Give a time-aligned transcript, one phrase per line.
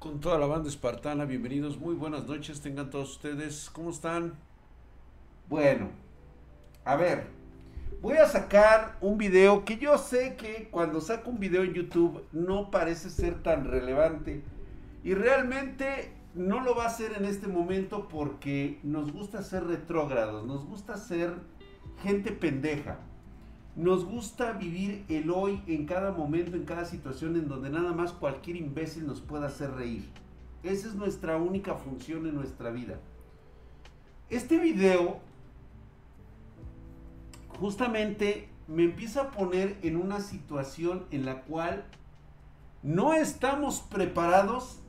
[0.00, 4.32] con toda la banda espartana, bienvenidos, muy buenas noches, tengan todos ustedes, ¿cómo están?
[5.46, 5.90] Bueno,
[6.86, 7.26] a ver,
[8.00, 12.24] voy a sacar un video que yo sé que cuando saco un video en YouTube
[12.32, 14.42] no parece ser tan relevante
[15.04, 20.46] y realmente no lo va a hacer en este momento porque nos gusta ser retrógrados,
[20.46, 21.34] nos gusta ser
[22.02, 23.00] gente pendeja.
[23.80, 28.12] Nos gusta vivir el hoy en cada momento, en cada situación en donde nada más
[28.12, 30.06] cualquier imbécil nos pueda hacer reír.
[30.62, 33.00] Esa es nuestra única función en nuestra vida.
[34.28, 35.20] Este video
[37.58, 41.86] justamente me empieza a poner en una situación en la cual
[42.82, 44.80] no estamos preparados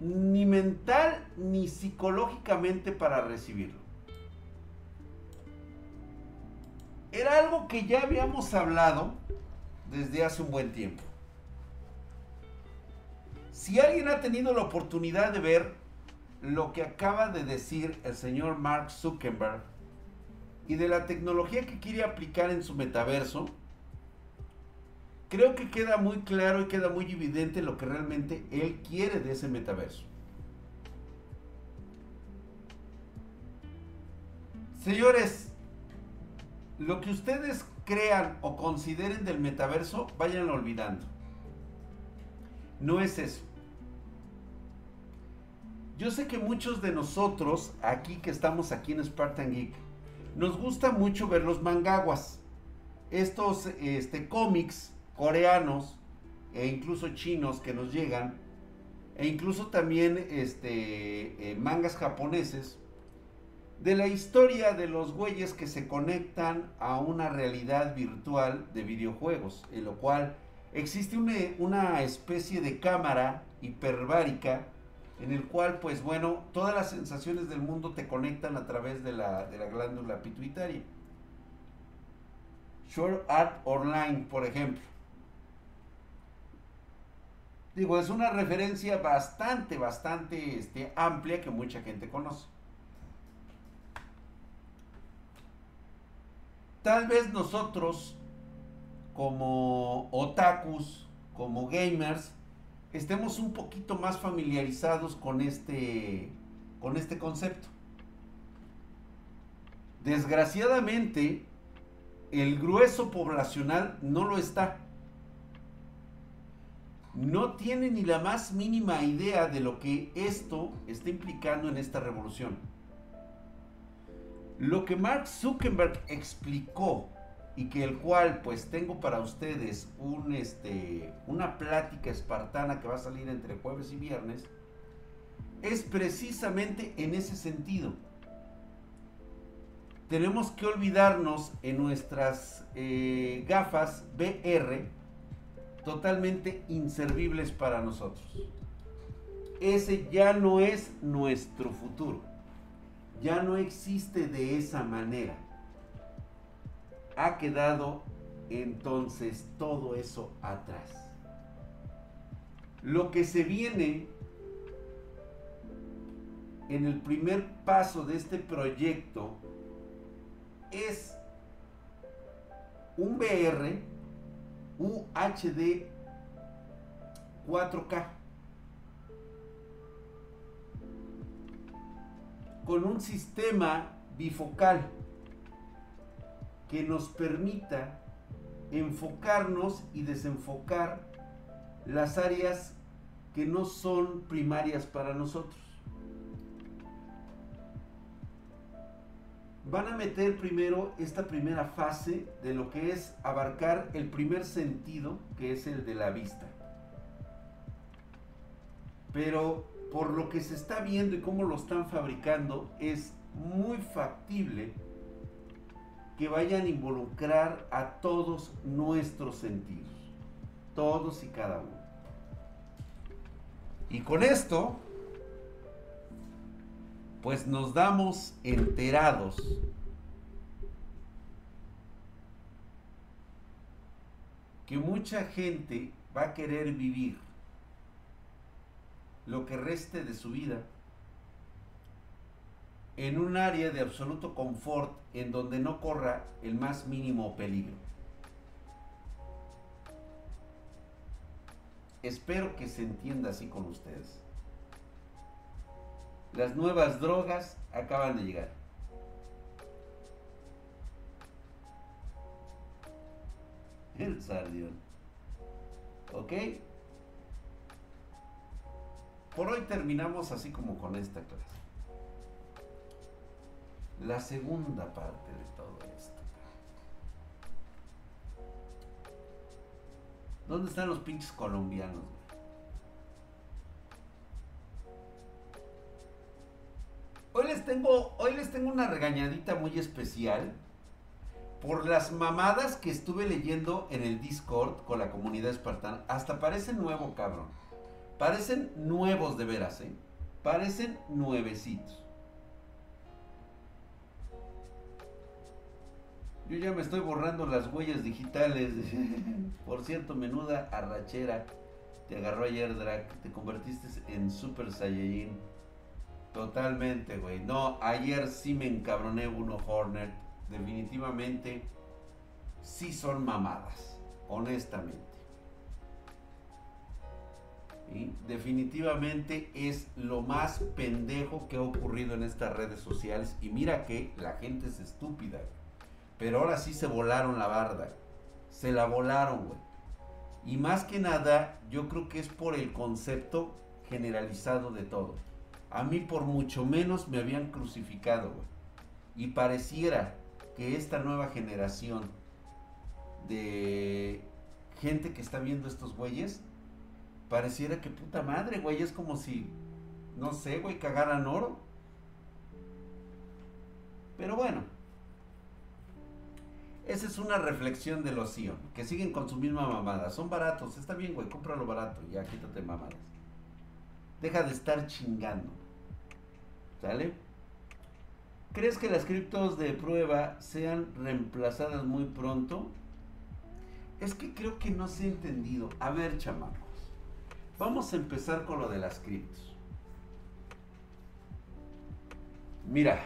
[0.00, 3.83] ni mental ni psicológicamente para recibirlo.
[7.14, 9.14] Era algo que ya habíamos hablado
[9.90, 11.02] desde hace un buen tiempo.
[13.52, 15.74] Si alguien ha tenido la oportunidad de ver
[16.42, 19.62] lo que acaba de decir el señor Mark Zuckerberg
[20.66, 23.46] y de la tecnología que quiere aplicar en su metaverso,
[25.28, 29.32] creo que queda muy claro y queda muy evidente lo que realmente él quiere de
[29.32, 30.04] ese metaverso.
[34.82, 35.53] Señores,
[36.78, 41.06] lo que ustedes crean o consideren del metaverso, vayan olvidando.
[42.80, 43.42] No es eso.
[45.96, 49.74] Yo sé que muchos de nosotros, aquí que estamos aquí en Spartan Geek,
[50.34, 52.40] nos gusta mucho ver los mangaguas.
[53.10, 55.96] Estos este, cómics coreanos
[56.52, 58.34] e incluso chinos que nos llegan,
[59.16, 62.78] e incluso también este, eh, mangas japoneses,
[63.84, 69.62] de la historia de los güeyes que se conectan a una realidad virtual de videojuegos,
[69.72, 70.36] en lo cual
[70.72, 74.68] existe una, especie de cámara hiperbárica
[75.20, 79.12] en el cual, pues bueno, todas las sensaciones del mundo te conectan a través de
[79.12, 80.82] la, de la glándula pituitaria.
[82.88, 84.80] Short Art Online, por ejemplo.
[87.74, 92.53] Digo, es una referencia bastante, bastante este, amplia que mucha gente conoce.
[96.84, 98.14] Tal vez nosotros,
[99.14, 102.30] como otakus, como gamers,
[102.92, 106.28] estemos un poquito más familiarizados con este,
[106.80, 107.68] con este concepto.
[110.04, 111.46] Desgraciadamente,
[112.32, 114.76] el grueso poblacional no lo está.
[117.14, 121.98] No tiene ni la más mínima idea de lo que esto está implicando en esta
[121.98, 122.73] revolución.
[124.58, 127.08] Lo que Mark Zuckerberg explicó
[127.56, 129.88] y que el cual pues tengo para ustedes
[130.32, 134.44] este, una plática espartana que va a salir entre jueves y viernes,
[135.62, 137.94] es precisamente en ese sentido.
[140.08, 144.86] Tenemos que olvidarnos en nuestras eh, gafas VR
[145.84, 148.24] totalmente inservibles para nosotros.
[149.60, 152.33] Ese ya no es nuestro futuro
[153.22, 155.36] ya no existe de esa manera.
[157.16, 158.02] Ha quedado
[158.50, 160.92] entonces todo eso atrás.
[162.82, 164.08] Lo que se viene
[166.68, 169.36] en el primer paso de este proyecto
[170.70, 171.16] es
[172.96, 173.80] un VR
[174.78, 175.86] UHD
[177.46, 178.08] 4K.
[182.64, 184.90] Con un sistema bifocal
[186.68, 188.00] que nos permita
[188.70, 191.10] enfocarnos y desenfocar
[191.86, 192.74] las áreas
[193.34, 195.56] que no son primarias para nosotros.
[199.66, 205.18] Van a meter primero esta primera fase de lo que es abarcar el primer sentido,
[205.38, 206.46] que es el de la vista.
[209.12, 214.72] Pero por lo que se está viendo y cómo lo están fabricando, es muy factible
[216.18, 220.12] que vayan a involucrar a todos nuestros sentidos.
[220.74, 221.76] Todos y cada uno.
[223.88, 224.80] Y con esto,
[227.22, 229.36] pues nos damos enterados
[234.66, 237.23] que mucha gente va a querer vivir
[239.26, 240.62] lo que reste de su vida
[242.96, 247.74] en un área de absoluto confort en donde no corra el más mínimo peligro.
[252.02, 254.20] Espero que se entienda así con ustedes.
[256.34, 258.52] Las nuevas drogas acaban de llegar.
[263.98, 264.72] El sardión.
[266.12, 266.32] ¿Ok?
[269.36, 271.44] Por hoy terminamos así como con esta clase.
[274.00, 276.20] La segunda parte de todo esto.
[280.46, 282.04] ¿Dónde están los pinches colombianos?
[287.32, 290.52] Hoy les tengo, hoy les tengo una regañadita muy especial
[291.60, 296.04] por las mamadas que estuve leyendo en el Discord con la comunidad espartana.
[296.06, 297.63] Hasta parece nuevo, cabrón.
[298.18, 299.92] Parecen nuevos de veras, ¿eh?
[300.42, 302.04] Parecen nuevecitos.
[306.48, 308.74] Yo ya me estoy borrando las huellas digitales.
[309.66, 311.46] Por cierto, menuda arrachera.
[312.08, 313.10] Te agarró ayer, Drac.
[313.22, 315.38] Te convertiste en Super Saiyajin.
[316.34, 317.40] Totalmente, güey.
[317.40, 320.12] No, ayer sí me encabroné uno Horner.
[320.50, 321.66] Definitivamente
[322.60, 323.98] sí son mamadas.
[324.28, 325.13] Honestamente.
[328.26, 333.36] Definitivamente es lo más pendejo que ha ocurrido en estas redes sociales.
[333.40, 335.40] Y mira que la gente es estúpida.
[336.18, 337.94] Pero ahora sí se volaron la barda.
[338.48, 339.58] Se la volaron, güey.
[340.44, 343.54] Y más que nada, yo creo que es por el concepto
[343.88, 345.14] generalizado de todo.
[345.70, 348.46] A mí por mucho menos me habían crucificado, güey.
[349.16, 350.16] Y pareciera
[350.56, 352.10] que esta nueva generación
[353.28, 354.22] de
[354.80, 356.42] gente que está viendo estos güeyes,
[357.34, 359.50] pareciera que puta madre, güey, es como si,
[360.16, 361.56] no sé, güey, cagaran oro.
[364.16, 364.62] Pero bueno,
[366.86, 370.10] esa es una reflexión de los Sion, que siguen con su misma mamada.
[370.10, 372.94] Son baratos, está bien, güey, cómpralo barato, ya quítate mamadas.
[374.22, 375.50] Deja de estar chingando.
[376.80, 377.14] ¿Sale?
[378.52, 382.70] ¿Crees que las criptos de prueba sean reemplazadas muy pronto?
[383.98, 385.70] Es que creo que no se ha entendido.
[385.80, 386.63] A ver, chamacos.
[387.58, 389.54] Vamos a empezar con lo de las criptos.
[392.66, 393.00] Mira.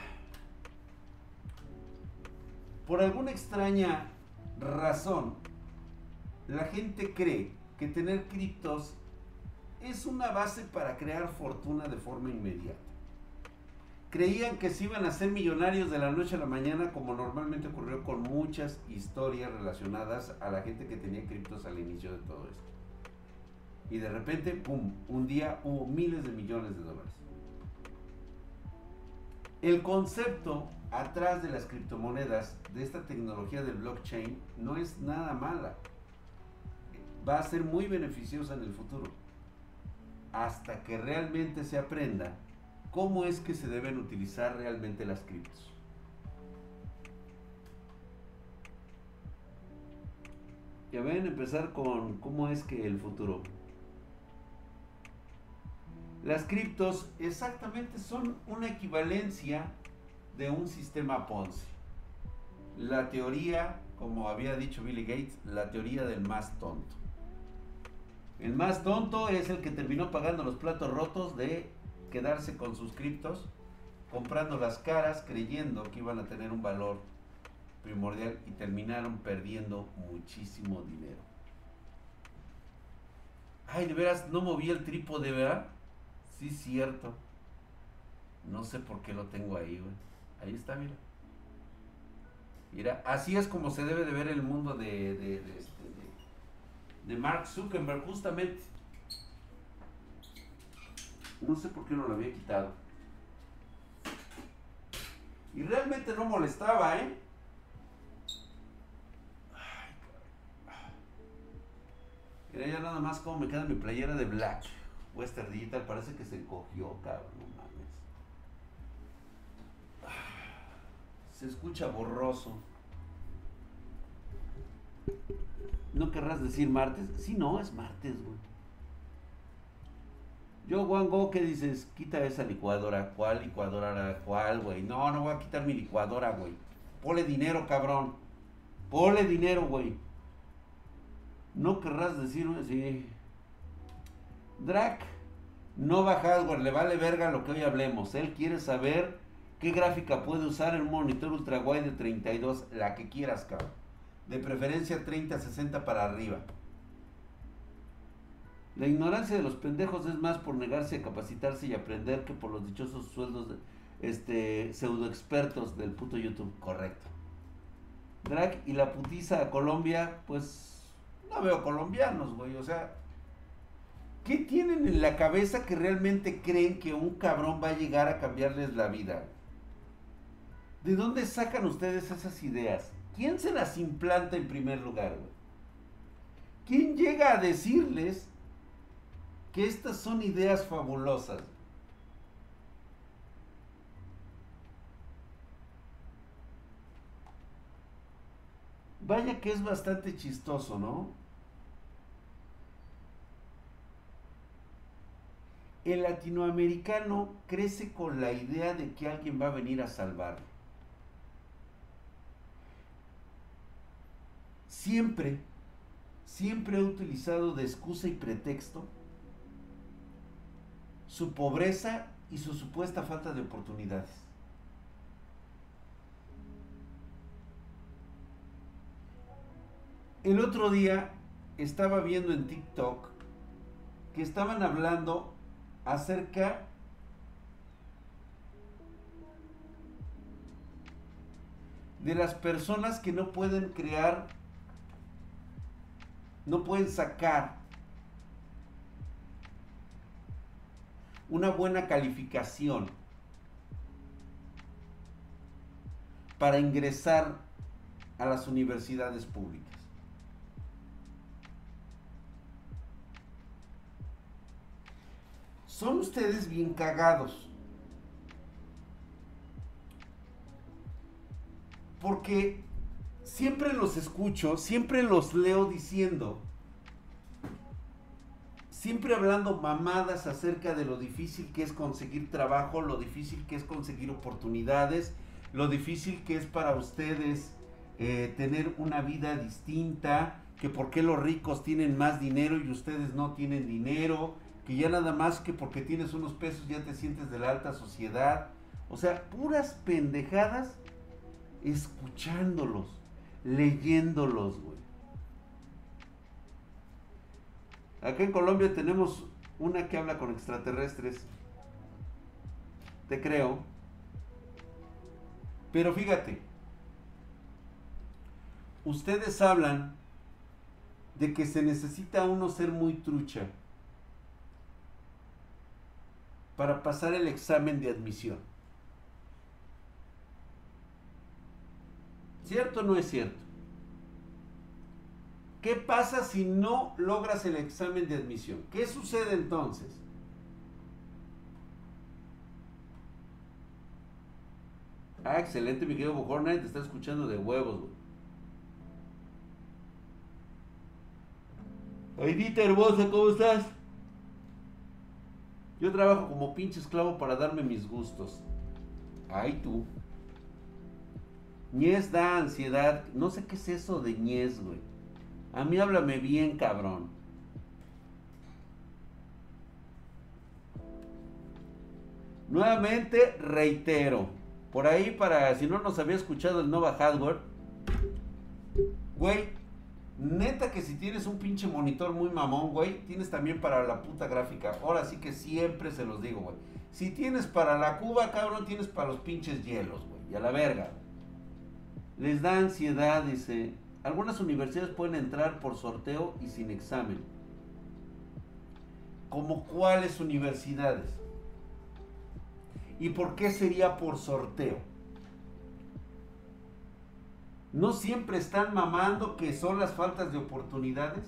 [2.87, 4.11] Por alguna extraña
[4.59, 5.35] razón,
[6.47, 8.95] la gente cree que tener criptos
[9.83, 12.89] es una base para crear fortuna de forma inmediata
[14.11, 17.69] creían que se iban a ser millonarios de la noche a la mañana, como normalmente
[17.69, 22.47] ocurrió con muchas historias relacionadas a la gente que tenía criptos al inicio de todo
[22.47, 22.63] esto.
[23.91, 27.13] Y de repente, ¡pum!, un día hubo miles de millones de dólares.
[29.63, 35.75] El concepto atrás de las criptomonedas, de esta tecnología del blockchain, no es nada mala.
[37.29, 39.11] Va a ser muy beneficiosa en el futuro.
[40.33, 42.37] Hasta que realmente se aprenda
[42.91, 45.73] cómo es que se deben utilizar realmente las criptos.
[50.93, 53.43] Ya ven, empezar con cómo es que el futuro.
[56.25, 59.67] Las criptos exactamente son una equivalencia
[60.37, 61.67] de un sistema Ponzi.
[62.77, 66.97] La teoría, como había dicho Billy Gates, la teoría del más tonto.
[68.39, 71.71] El más tonto es el que terminó pagando los platos rotos de
[72.11, 73.49] quedarse con sus criptos,
[74.11, 77.01] comprando las caras, creyendo que iban a tener un valor
[77.83, 81.21] primordial y terminaron perdiendo muchísimo dinero.
[83.67, 85.67] Ay, de veras, no moví el trípode, ¿verdad?
[86.39, 87.15] Sí, cierto.
[88.45, 89.95] No sé por qué lo tengo ahí, güey.
[90.41, 90.95] Ahí está, mira.
[92.73, 95.73] Mira, así es como se debe de ver el mundo de, de, de, este,
[97.07, 98.63] de Mark Zuckerberg, justamente.
[101.41, 102.73] No sé por qué no lo había quitado.
[105.55, 107.17] Y realmente no molestaba, ¿eh?
[112.53, 114.78] Mira ya nada más como me queda mi playera de Black.
[115.19, 117.89] Western Digital parece que se encogió, cabrón, no mames.
[121.33, 122.57] Se escucha borroso.
[125.93, 127.09] ¿No querrás decir martes?
[127.17, 128.39] Sí, no, es martes, güey.
[130.69, 131.91] Yo, Go, ¿qué dices?
[131.97, 133.15] Quita esa licuadora.
[133.17, 134.21] ¿Cuál licuadora?
[134.25, 134.83] ¿Cuál, güey?
[134.83, 136.53] No, no voy a quitar mi licuadora, güey.
[137.03, 138.15] Pole dinero, cabrón.
[138.91, 139.97] Pole dinero, güey.
[141.55, 143.09] No querrás decirme, sí.
[144.59, 145.01] Drac
[145.77, 148.15] no va hardware, le vale verga lo que hoy hablemos.
[148.15, 149.19] Él quiere saber
[149.61, 153.71] qué gráfica puede usar en un monitor ultra wide de 32, la que quieras, cabrón.
[154.27, 156.41] De preferencia 30-60 para arriba.
[158.77, 162.51] La ignorancia de los pendejos es más por negarse a capacitarse y aprender que por
[162.51, 163.57] los dichosos sueldos de
[164.01, 166.53] este pseudo expertos del puto YouTube.
[166.61, 167.09] Correcto.
[168.25, 170.93] Drag y la putiza a Colombia, pues
[171.31, 172.55] no veo colombianos, güey.
[172.57, 172.95] O sea,
[174.25, 178.21] ¿qué tienen en la cabeza que realmente creen que un cabrón va a llegar a
[178.21, 179.25] cambiarles la vida?
[180.85, 182.91] ¿De dónde sacan ustedes esas ideas?
[183.17, 185.17] ¿Quién se las implanta en primer lugar?
[186.67, 188.29] ¿Quién llega a decirles
[189.53, 191.43] que estas son ideas fabulosas?
[199.01, 201.09] Vaya que es bastante chistoso, ¿no?
[205.89, 210.45] El latinoamericano crece con la idea de que alguien va a venir a salvarlo.
[214.69, 215.39] Siempre,
[216.27, 218.85] siempre ha utilizado de excusa y pretexto
[221.07, 224.11] su pobreza y su supuesta falta de oportunidades.
[230.23, 231.13] El otro día
[231.57, 233.09] estaba viendo en TikTok
[234.13, 235.38] que estaban hablando
[235.89, 236.61] acerca
[242.05, 244.27] de las personas que no pueden crear,
[246.45, 247.57] no pueden sacar
[251.31, 252.91] una buena calificación
[256.39, 257.35] para ingresar
[258.19, 259.68] a las universidades públicas.
[265.79, 267.49] Son ustedes bien cagados.
[272.01, 272.65] Porque
[273.23, 276.41] siempre los escucho, siempre los leo diciendo,
[278.71, 283.63] siempre hablando mamadas acerca de lo difícil que es conseguir trabajo, lo difícil que es
[283.63, 285.15] conseguir oportunidades,
[285.53, 287.53] lo difícil que es para ustedes
[288.01, 293.15] eh, tener una vida distinta, que por qué los ricos tienen más dinero y ustedes
[293.15, 294.35] no tienen dinero,
[294.69, 297.73] que ya nada más que porque tienes unos pesos ya te sientes de la alta
[297.73, 298.49] sociedad.
[298.91, 300.77] O sea, puras pendejadas
[301.65, 303.01] escuchándolos,
[303.45, 304.77] leyéndolos, güey.
[308.03, 309.25] Acá en Colombia tenemos
[309.59, 311.25] una que habla con extraterrestres.
[313.09, 313.61] Te creo.
[315.73, 316.43] Pero fíjate,
[318.85, 319.97] ustedes hablan
[321.19, 323.49] de que se necesita uno ser muy trucha
[326.59, 328.37] para pasar el examen de admisión.
[332.43, 333.39] ¿Cierto o no es cierto?
[335.63, 338.65] ¿Qué pasa si no logras el examen de admisión?
[338.73, 339.87] ¿Qué sucede entonces?
[345.25, 347.83] Ah, excelente, mi querido Bojorna, te está escuchando de huevos,
[352.17, 352.31] güey.
[352.31, 353.78] Aidita hermosa, ¿cómo estás?
[355.81, 358.43] Yo trabajo como pinche esclavo para darme mis gustos.
[359.29, 359.85] Ay tú.
[361.73, 363.05] Ñez da ansiedad.
[363.15, 364.81] No sé qué es eso de ñez, güey.
[365.53, 367.09] A mí háblame bien, cabrón.
[372.49, 374.29] Nuevamente reitero.
[374.73, 377.39] Por ahí, para si no nos había escuchado el Nova Hardware.
[379.17, 379.51] Güey,
[380.19, 384.27] Neta que si tienes un pinche monitor muy mamón, güey, tienes también para la puta
[384.27, 384.77] gráfica.
[384.83, 386.57] Ahora sí que siempre se los digo, güey.
[386.91, 390.21] Si tienes para la cuba, cabrón, tienes para los pinches hielos, güey.
[390.33, 390.91] Y a la verga.
[392.19, 393.75] Les da ansiedad, dice.
[394.03, 397.19] Algunas universidades pueden entrar por sorteo y sin examen.
[399.29, 401.11] ¿Como cuáles universidades?
[402.99, 404.79] ¿Y por qué sería por sorteo?
[407.73, 411.25] ¿No siempre están mamando que son las faltas de oportunidades?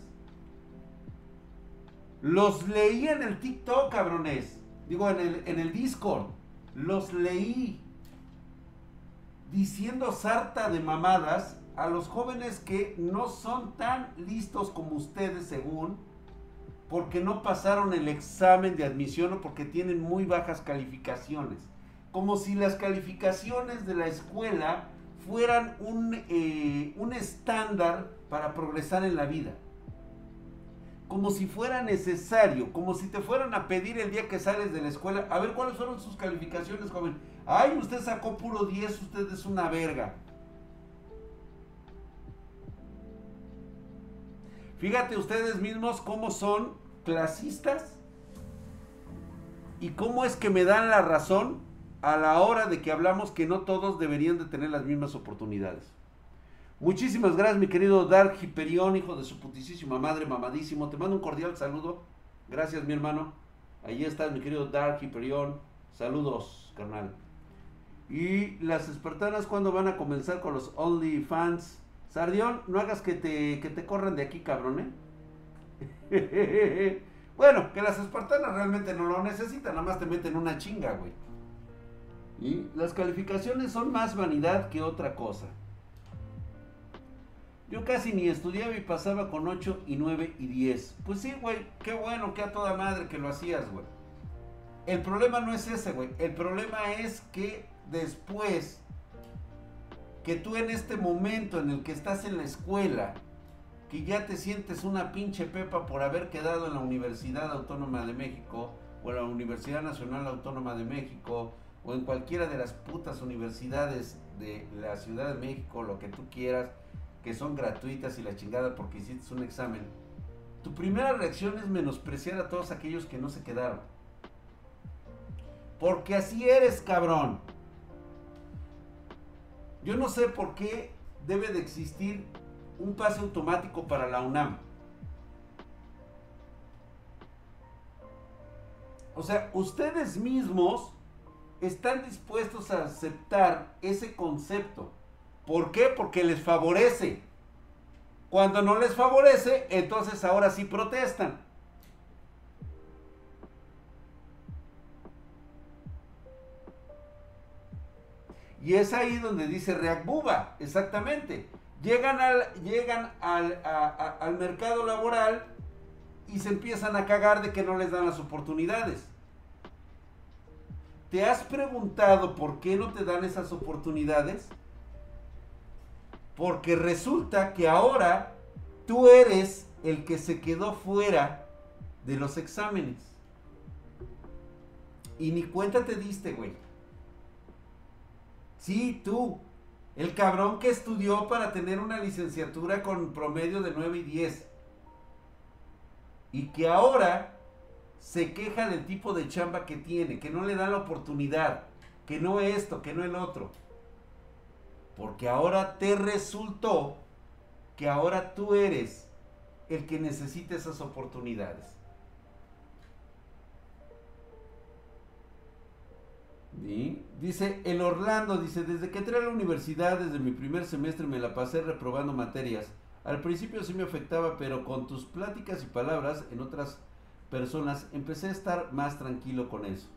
[2.23, 4.59] Los leí en el TikTok, cabrones.
[4.89, 6.27] Digo, en el, en el Discord.
[6.75, 7.81] Los leí
[9.53, 15.97] diciendo sarta de mamadas a los jóvenes que no son tan listos como ustedes según,
[16.89, 21.59] porque no pasaron el examen de admisión o porque tienen muy bajas calificaciones.
[22.13, 24.89] Como si las calificaciones de la escuela
[25.27, 25.77] fueran
[26.29, 29.55] eh, un, estándar para progresar en la vida.
[31.09, 34.81] Como si fuera necesario, como si te fueran a pedir el día que sales de
[34.81, 37.19] la escuela, a ver cuáles fueron sus calificaciones, joven.
[37.47, 40.15] Ay, usted sacó puro 10, usted es una verga.
[44.79, 46.75] Fíjate ustedes mismos cómo son
[47.05, 47.97] clasistas?
[49.81, 51.70] ¿Y cómo es que me dan la razón
[52.02, 55.92] a la hora de que hablamos que no todos deberían de tener las mismas oportunidades?
[56.80, 60.88] Muchísimas gracias, mi querido Dark Hyperion, hijo de su putísima madre, mamadísimo.
[60.88, 62.02] Te mando un cordial saludo.
[62.49, 63.35] Gracias, mi hermano.
[63.85, 65.61] Ahí estás, mi querido Dark Hyperion.
[65.92, 67.14] Saludos, carnal.
[68.09, 71.80] Y las espartanas, ¿cuándo van a comenzar con los OnlyFans?
[72.09, 74.92] Sardión, no hagas que te, que te corran de aquí, cabrón,
[76.11, 77.02] ¿eh?
[77.37, 81.12] bueno, que las espartanas realmente no lo necesitan, nada más te meten una chinga, güey.
[82.41, 85.47] Y las calificaciones son más vanidad que otra cosa.
[87.71, 90.97] Yo casi ni estudiaba y pasaba con 8 y 9 y 10.
[91.05, 93.85] Pues sí, güey, qué bueno, que a toda madre que lo hacías, güey.
[94.87, 96.11] El problema no es ese, güey.
[96.19, 98.81] El problema es que después,
[100.25, 103.15] que tú en este momento en el que estás en la escuela,
[103.89, 108.15] que ya te sientes una pinche pepa por haber quedado en la Universidad Autónoma de
[108.15, 108.73] México,
[109.05, 114.19] o en la Universidad Nacional Autónoma de México, o en cualquiera de las putas universidades
[114.39, 116.71] de la Ciudad de México, lo que tú quieras,
[117.23, 119.83] que son gratuitas y la chingada porque hiciste un examen,
[120.63, 123.81] tu primera reacción es menospreciar a todos aquellos que no se quedaron.
[125.79, 127.41] Porque así eres, cabrón.
[129.83, 130.93] Yo no sé por qué
[131.27, 132.27] debe de existir
[132.79, 134.59] un pase automático para la UNAM.
[139.15, 140.93] O sea, ustedes mismos
[141.61, 144.93] están dispuestos a aceptar ese concepto.
[145.47, 145.93] ¿Por qué?
[145.95, 147.23] Porque les favorece.
[148.31, 151.40] Cuando no les favorece, entonces ahora sí protestan.
[158.62, 161.49] Y es ahí donde dice Reacbuba, exactamente.
[161.83, 165.47] Llegan, al, llegan al, al mercado laboral
[166.29, 169.07] y se empiezan a cagar de que no les dan las oportunidades.
[171.11, 174.49] ¿Te has preguntado por qué no te dan esas oportunidades?
[176.37, 178.37] Porque resulta que ahora
[178.87, 181.49] tú eres el que se quedó fuera
[182.06, 182.97] de los exámenes.
[185.19, 186.52] Y ni cuenta te diste, güey.
[188.58, 189.41] Sí, tú.
[189.97, 194.47] El cabrón que estudió para tener una licenciatura con promedio de 9 y 10.
[196.32, 197.40] Y que ahora
[198.00, 201.65] se queja del tipo de chamba que tiene, que no le da la oportunidad,
[202.06, 203.52] que no esto, que no el otro.
[204.97, 206.97] Porque ahora te resultó
[207.76, 209.08] que ahora tú eres
[209.69, 211.80] el que necesita esas oportunidades.
[217.21, 221.19] Dice el Orlando, dice, desde que entré a la universidad, desde mi primer semestre me
[221.19, 222.67] la pasé reprobando materias.
[223.04, 226.80] Al principio sí me afectaba, pero con tus pláticas y palabras en otras
[227.30, 229.88] personas empecé a estar más tranquilo con eso.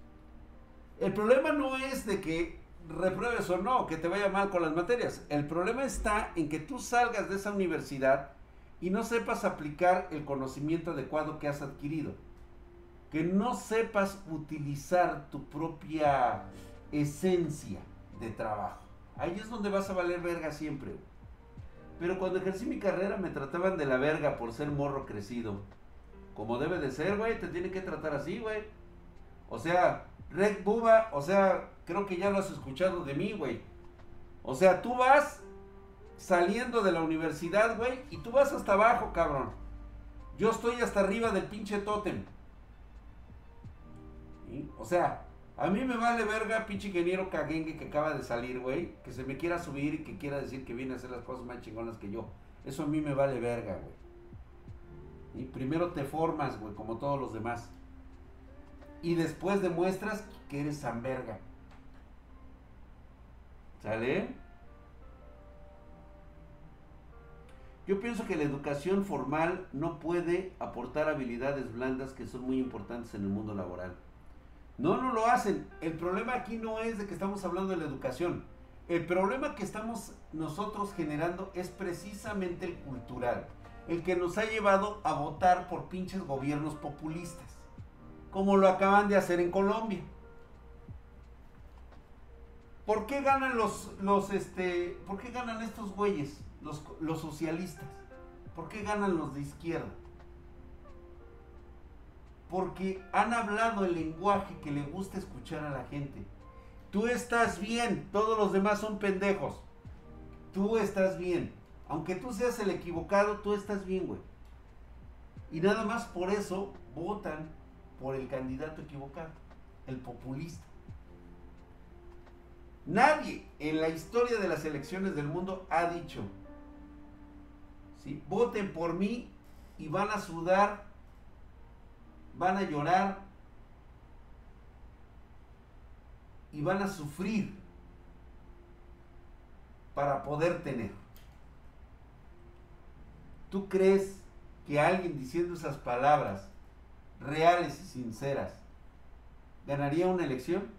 [0.99, 4.75] El problema no es de que repruebes o no, que te vaya mal con las
[4.75, 5.25] materias.
[5.29, 8.31] El problema está en que tú salgas de esa universidad
[8.79, 12.13] y no sepas aplicar el conocimiento adecuado que has adquirido.
[13.11, 16.43] Que no sepas utilizar tu propia
[16.91, 17.79] esencia
[18.19, 18.81] de trabajo.
[19.17, 20.91] Ahí es donde vas a valer verga siempre.
[21.99, 25.61] Pero cuando ejercí mi carrera me trataban de la verga por ser morro crecido.
[26.35, 28.63] Como debe de ser, güey, te tiene que tratar así, güey.
[29.49, 33.61] O sea, Red Buba, o sea, creo que ya lo has escuchado de mí, güey.
[34.41, 35.41] O sea, tú vas
[36.17, 39.51] saliendo de la universidad, güey, y tú vas hasta abajo, cabrón.
[40.37, 42.25] Yo estoy hasta arriba del pinche tótem.
[44.77, 45.25] O sea,
[45.57, 48.95] a mí me vale verga, pinche ingeniero caguengue que acaba de salir, güey.
[49.03, 51.45] Que se me quiera subir y que quiera decir que viene a hacer las cosas
[51.45, 52.27] más chingonas que yo.
[52.65, 54.02] Eso a mí me vale verga, güey.
[55.35, 57.69] Y primero te formas, güey, como todos los demás.
[59.01, 61.03] Y después demuestras que eres san.
[63.81, 64.35] ¿Sale?
[67.85, 73.13] Yo pienso que la educación formal no puede aportar habilidades blandas que son muy importantes
[73.13, 73.93] en el mundo laboral.
[74.77, 75.67] No, no lo hacen.
[75.81, 78.45] El problema aquí no es de que estamos hablando de la educación.
[78.87, 83.47] El problema que estamos nosotros generando es precisamente el cultural.
[83.87, 87.45] El que nos ha llevado a votar por pinches gobiernos populistas.
[88.31, 90.01] Como lo acaban de hacer en Colombia.
[92.85, 97.85] ¿Por qué ganan los, los este, por qué ganan estos güeyes, los, los socialistas?
[98.55, 99.93] ¿Por qué ganan los de izquierda?
[102.49, 106.25] Porque han hablado el lenguaje que le gusta escuchar a la gente.
[106.91, 109.63] Tú estás bien, todos los demás son pendejos.
[110.53, 111.53] Tú estás bien.
[111.93, 114.19] Aunque tú seas el equivocado, tú estás bien, güey.
[115.51, 117.51] Y nada más por eso votan
[118.01, 119.29] por el candidato equivocado,
[119.85, 120.65] el populista.
[122.87, 126.21] Nadie en la historia de las elecciones del mundo ha dicho,
[128.03, 128.23] ¿sí?
[128.27, 129.31] voten por mí
[129.77, 130.85] y van a sudar,
[132.33, 133.19] van a llorar
[136.51, 137.53] y van a sufrir
[139.93, 141.02] para poder tener.
[143.53, 144.19] ¿Tú crees
[144.65, 146.49] que alguien diciendo esas palabras
[147.19, 148.51] reales y sinceras
[149.67, 150.71] ganaría una elección?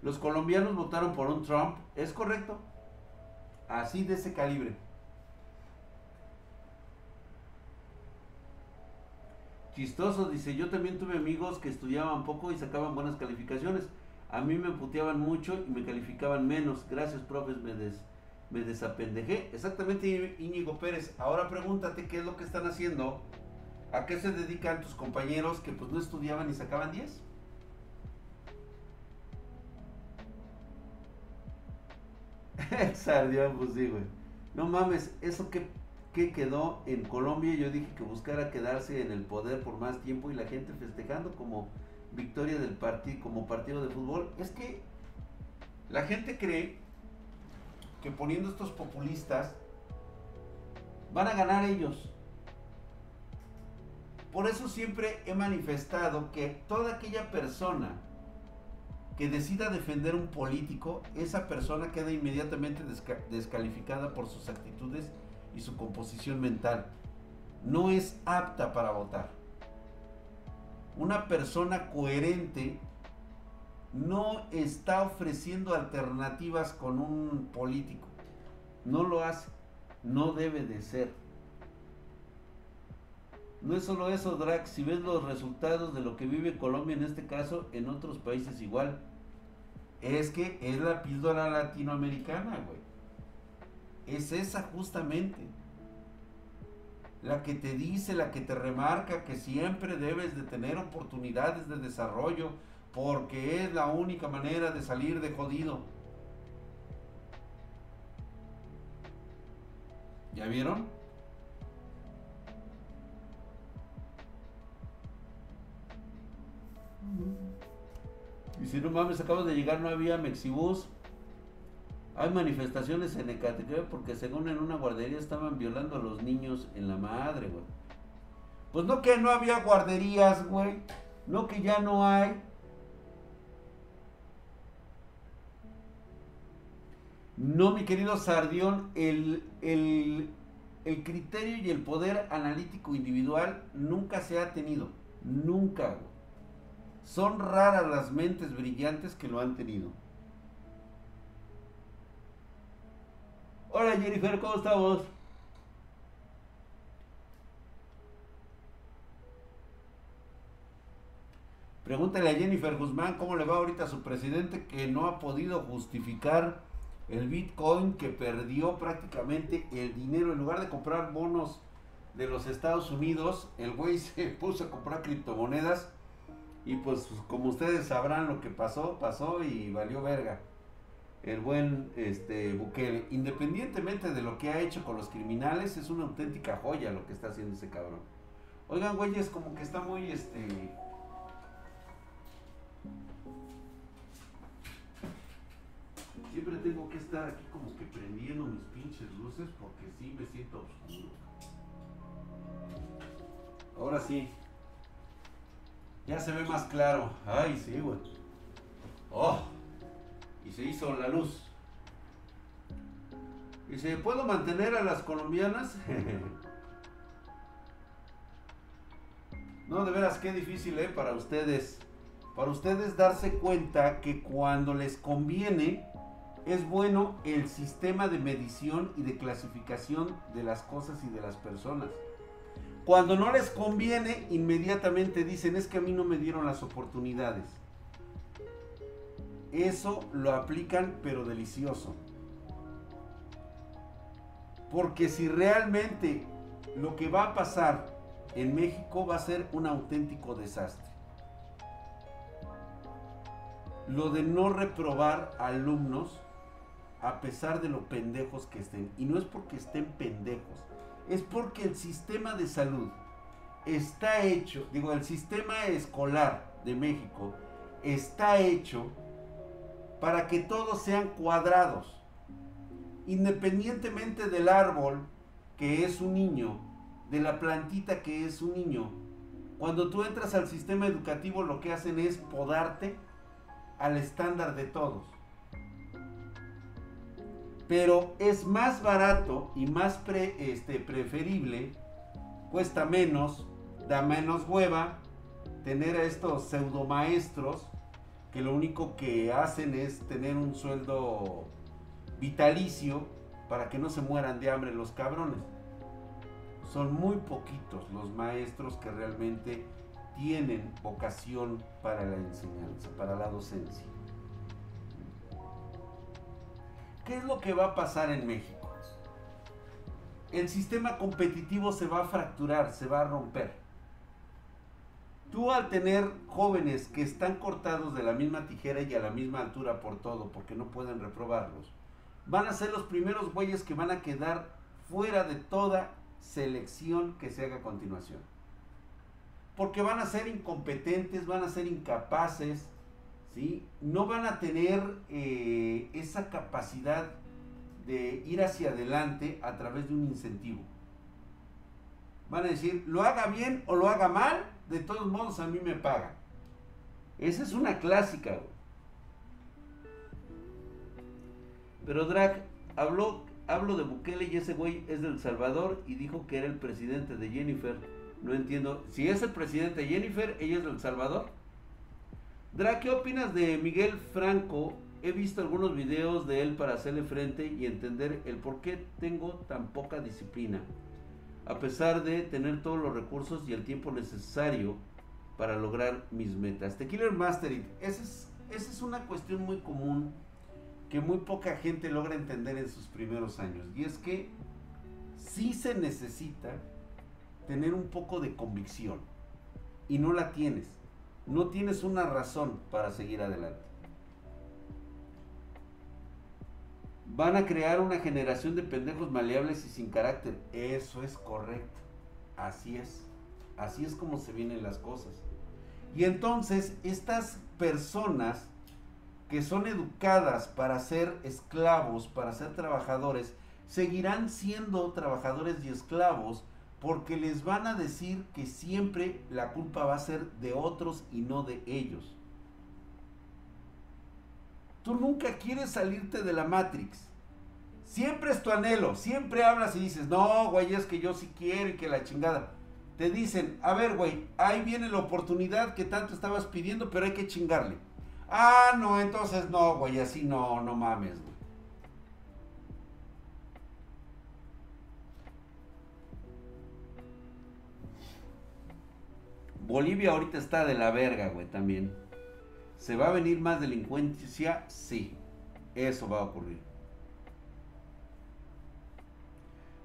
[0.00, 2.58] Los colombianos votaron por un Trump, ¿es correcto?
[3.68, 4.78] Así de ese calibre.
[9.74, 13.88] Chistoso, dice, yo también tuve amigos que estudiaban poco y sacaban buenas calificaciones.
[14.30, 16.86] A mí me puteaban mucho y me calificaban menos.
[16.88, 17.72] Gracias, profes, me,
[18.50, 19.50] me desapendejé.
[19.52, 21.14] Exactamente, Íñigo Pérez.
[21.18, 23.20] Ahora pregúntate qué es lo que están haciendo.
[23.92, 27.20] ¿A qué se dedican tus compañeros que pues no estudiaban y sacaban 10?
[32.94, 34.04] Sardión, pues sí, güey.
[34.54, 35.66] No mames, eso que,
[36.14, 40.30] que quedó en Colombia, yo dije que buscara quedarse en el poder por más tiempo
[40.30, 41.68] y la gente festejando como
[42.12, 44.80] victoria del partido como partido de fútbol, es que
[45.90, 46.78] la gente cree
[48.00, 49.56] que poniendo estos populistas
[51.12, 52.10] van a ganar ellos.
[54.32, 58.00] Por eso siempre he manifestado que toda aquella persona
[59.18, 62.82] que decida defender un político, esa persona queda inmediatamente
[63.30, 65.10] descalificada por sus actitudes
[65.54, 66.86] y su composición mental.
[67.64, 69.44] No es apta para votar
[70.96, 72.78] una persona coherente
[73.92, 78.08] no está ofreciendo alternativas con un político.
[78.84, 79.50] No lo hace.
[80.02, 81.12] No debe de ser.
[83.62, 84.68] No es solo eso, Drax.
[84.70, 88.60] Si ves los resultados de lo que vive Colombia en este caso, en otros países
[88.60, 89.00] igual.
[90.00, 92.83] Es que es la píldora latinoamericana, güey.
[94.06, 95.48] Es esa justamente
[97.22, 101.76] la que te dice, la que te remarca que siempre debes de tener oportunidades de
[101.76, 102.50] desarrollo,
[102.92, 105.80] porque es la única manera de salir de jodido.
[110.34, 110.86] ¿Ya vieron?
[118.60, 120.88] Y si no mames, acabas de llegar, no había Mexibus.
[122.16, 126.86] Hay manifestaciones en Ecatepec porque según en una guardería estaban violando a los niños en
[126.86, 127.64] la madre, güey.
[128.72, 130.80] Pues no que no había guarderías, güey.
[131.26, 132.40] No que ya no hay.
[137.36, 140.30] No, mi querido Sardión, el, el,
[140.84, 144.90] el criterio y el poder analítico individual nunca se ha tenido.
[145.24, 146.14] Nunca, güey.
[147.02, 150.03] Son raras las mentes brillantes que lo han tenido.
[153.76, 155.02] Hola Jennifer, ¿cómo estamos?
[161.82, 165.62] Pregúntale a Jennifer Guzmán cómo le va ahorita a su presidente que no ha podido
[165.62, 166.60] justificar
[167.08, 170.32] el Bitcoin que perdió prácticamente el dinero.
[170.32, 171.60] En lugar de comprar bonos
[172.14, 175.90] de los Estados Unidos, el güey se puso a comprar criptomonedas
[176.64, 180.38] y pues como ustedes sabrán lo que pasó, pasó y valió verga
[181.24, 186.04] el buen este, Bukele, independientemente de lo que ha hecho con los criminales, es una
[186.04, 188.00] auténtica joya lo que está haciendo ese cabrón.
[188.68, 190.46] Oigan, güeyes, como que está muy, este...
[196.32, 200.58] Siempre tengo que estar aquí como que prendiendo mis pinches luces porque sí me siento
[200.58, 201.08] oscuro.
[203.78, 204.28] Ahora sí.
[206.06, 207.10] Ya se ve más claro.
[207.24, 207.98] Ay, sí, güey.
[209.10, 209.53] Oh
[210.46, 211.42] y se hizo la luz.
[213.78, 215.74] Se ¿puedo mantener a las colombianas?
[219.68, 220.88] no, de veras, qué difícil, ¿eh?
[220.88, 221.78] Para ustedes.
[222.36, 225.86] Para ustedes darse cuenta que cuando les conviene,
[226.46, 231.36] es bueno el sistema de medición y de clasificación de las cosas y de las
[231.36, 231.88] personas.
[232.84, 237.44] Cuando no les conviene, inmediatamente dicen, es que a mí no me dieron las oportunidades.
[239.54, 241.94] Eso lo aplican pero delicioso.
[244.70, 246.26] Porque si realmente
[246.76, 247.86] lo que va a pasar
[248.34, 250.94] en México va a ser un auténtico desastre.
[253.88, 256.20] lo de no reprobar alumnos
[257.02, 258.90] a pesar de lo pendejos que estén.
[258.96, 260.58] Y no es porque estén pendejos,
[261.08, 262.88] es porque el sistema de salud
[263.66, 267.34] está hecho, digo, el sistema escolar de México
[267.82, 268.86] está hecho
[270.04, 271.98] para que todos sean cuadrados.
[273.06, 275.06] Independientemente del árbol
[275.56, 276.60] que es un niño,
[277.10, 278.90] de la plantita que es un niño,
[279.58, 282.96] cuando tú entras al sistema educativo lo que hacen es podarte
[283.78, 285.06] al estándar de todos.
[287.66, 290.00] Pero es más barato y más
[290.38, 291.72] este, preferible,
[292.50, 293.46] cuesta menos,
[293.88, 294.98] da menos hueva,
[295.64, 297.66] tener a estos pseudo maestros
[298.34, 301.44] que lo único que hacen es tener un sueldo
[302.18, 303.06] vitalicio
[303.48, 305.38] para que no se mueran de hambre los cabrones.
[306.72, 309.64] Son muy poquitos los maestros que realmente
[310.16, 313.86] tienen vocación para la enseñanza, para la docencia.
[317.04, 318.74] ¿Qué es lo que va a pasar en México?
[320.32, 323.63] El sistema competitivo se va a fracturar, se va a romper.
[325.30, 329.40] Tú al tener jóvenes que están cortados de la misma tijera y a la misma
[329.40, 331.72] altura por todo, porque no pueden reprobarlos,
[332.26, 334.48] van a ser los primeros güeyes que van a quedar
[334.88, 338.20] fuera de toda selección que se haga a continuación.
[339.56, 342.66] Porque van a ser incompetentes, van a ser incapaces,
[343.34, 343.66] ¿sí?
[343.80, 347.10] no van a tener eh, esa capacidad
[347.86, 350.60] de ir hacia adelante a través de un incentivo.
[352.30, 355.58] Van a decir, lo haga bien o lo haga mal, de todos modos a mí
[355.62, 356.12] me pagan.
[357.18, 358.40] Esa es una clásica.
[361.86, 362.42] Pero Drag
[362.76, 366.56] habló, hablo de Bukele y ese güey es del Salvador y dijo que era el
[366.56, 367.76] presidente de Jennifer.
[368.22, 368.82] No entiendo.
[368.90, 371.26] Si es el presidente de Jennifer, ella es del Salvador.
[372.54, 374.74] Dra, ¿qué opinas de Miguel Franco?
[375.02, 379.44] He visto algunos videos de él para hacerle frente y entender el por qué tengo
[379.48, 380.62] tan poca disciplina.
[381.46, 384.76] A pesar de tener todos los recursos y el tiempo necesario
[385.36, 386.76] para lograr mis metas.
[386.76, 390.12] The Killer Mastering, esa es, esa es una cuestión muy común
[390.88, 393.66] que muy poca gente logra entender en sus primeros años.
[393.74, 394.30] Y es que
[395.16, 396.52] sí se necesita
[397.46, 399.00] tener un poco de convicción.
[399.88, 400.68] Y no la tienes
[401.26, 403.60] no tienes una razón para seguir adelante.
[407.06, 410.38] Van a crear una generación de pendejos maleables y sin carácter.
[410.52, 411.78] Eso es correcto.
[412.36, 413.04] Así es.
[413.56, 415.12] Así es como se vienen las cosas.
[415.94, 418.48] Y entonces estas personas
[419.28, 423.34] que son educadas para ser esclavos, para ser trabajadores,
[423.68, 426.44] seguirán siendo trabajadores y esclavos
[426.80, 431.22] porque les van a decir que siempre la culpa va a ser de otros y
[431.22, 432.14] no de ellos.
[434.84, 437.08] Tú nunca quieres salirte de la Matrix.
[437.86, 441.70] Siempre es tu anhelo, siempre hablas y dices, no, güey, es que yo sí quiero
[441.70, 442.52] y que la chingada.
[442.98, 447.12] Te dicen, a ver, güey, ahí viene la oportunidad que tanto estabas pidiendo, pero hay
[447.12, 447.78] que chingarle.
[448.28, 451.34] Ah, no, entonces no, güey, así no, no mames, güey.
[459.66, 462.03] Bolivia ahorita está de la verga, güey, también.
[462.84, 464.66] ¿Se va a venir más delincuencia?
[464.68, 465.16] Sí,
[465.74, 466.60] eso va a ocurrir.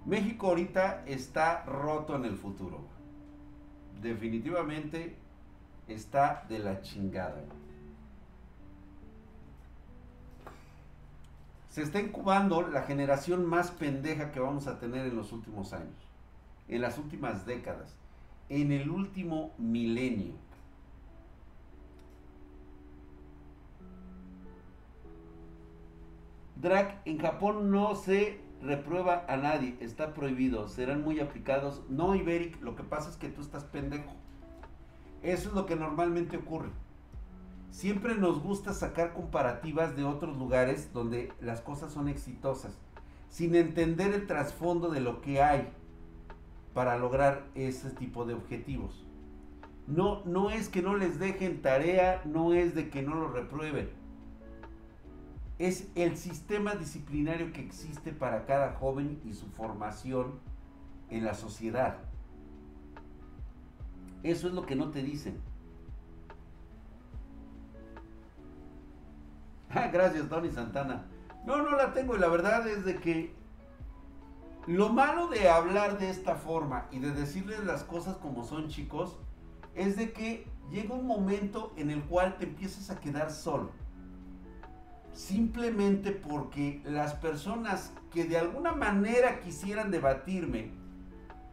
[0.05, 2.81] México ahorita está roto en el futuro.
[4.01, 5.15] Definitivamente
[5.87, 7.41] está de la chingada.
[11.69, 15.95] Se está incubando la generación más pendeja que vamos a tener en los últimos años,
[16.67, 17.95] en las últimas décadas
[18.49, 20.33] en el último milenio.
[26.61, 31.83] Drag, en Japón no se reprueba a nadie, está prohibido, serán muy aplicados.
[31.87, 34.11] No, Iberic, lo que pasa es que tú estás pendejo.
[35.23, 36.69] Eso es lo que normalmente ocurre.
[37.71, 42.77] Siempre nos gusta sacar comparativas de otros lugares donde las cosas son exitosas,
[43.29, 45.69] sin entender el trasfondo de lo que hay
[46.73, 49.05] para lograr ese tipo de objetivos.
[49.87, 53.98] No, no es que no les dejen tarea, no es de que no lo reprueben.
[55.59, 60.39] Es el sistema disciplinario que existe para cada joven y su formación
[61.09, 61.97] en la sociedad.
[64.23, 65.39] Eso es lo que no te dicen.
[69.71, 71.05] Ah, gracias, Tony Santana.
[71.45, 73.35] No, no la tengo y la verdad es de que
[74.65, 79.19] lo malo de hablar de esta forma y de decirles las cosas como son, chicos,
[79.75, 83.69] es de que llega un momento en el cual te empiezas a quedar solo.
[85.13, 90.71] Simplemente porque las personas que de alguna manera quisieran debatirme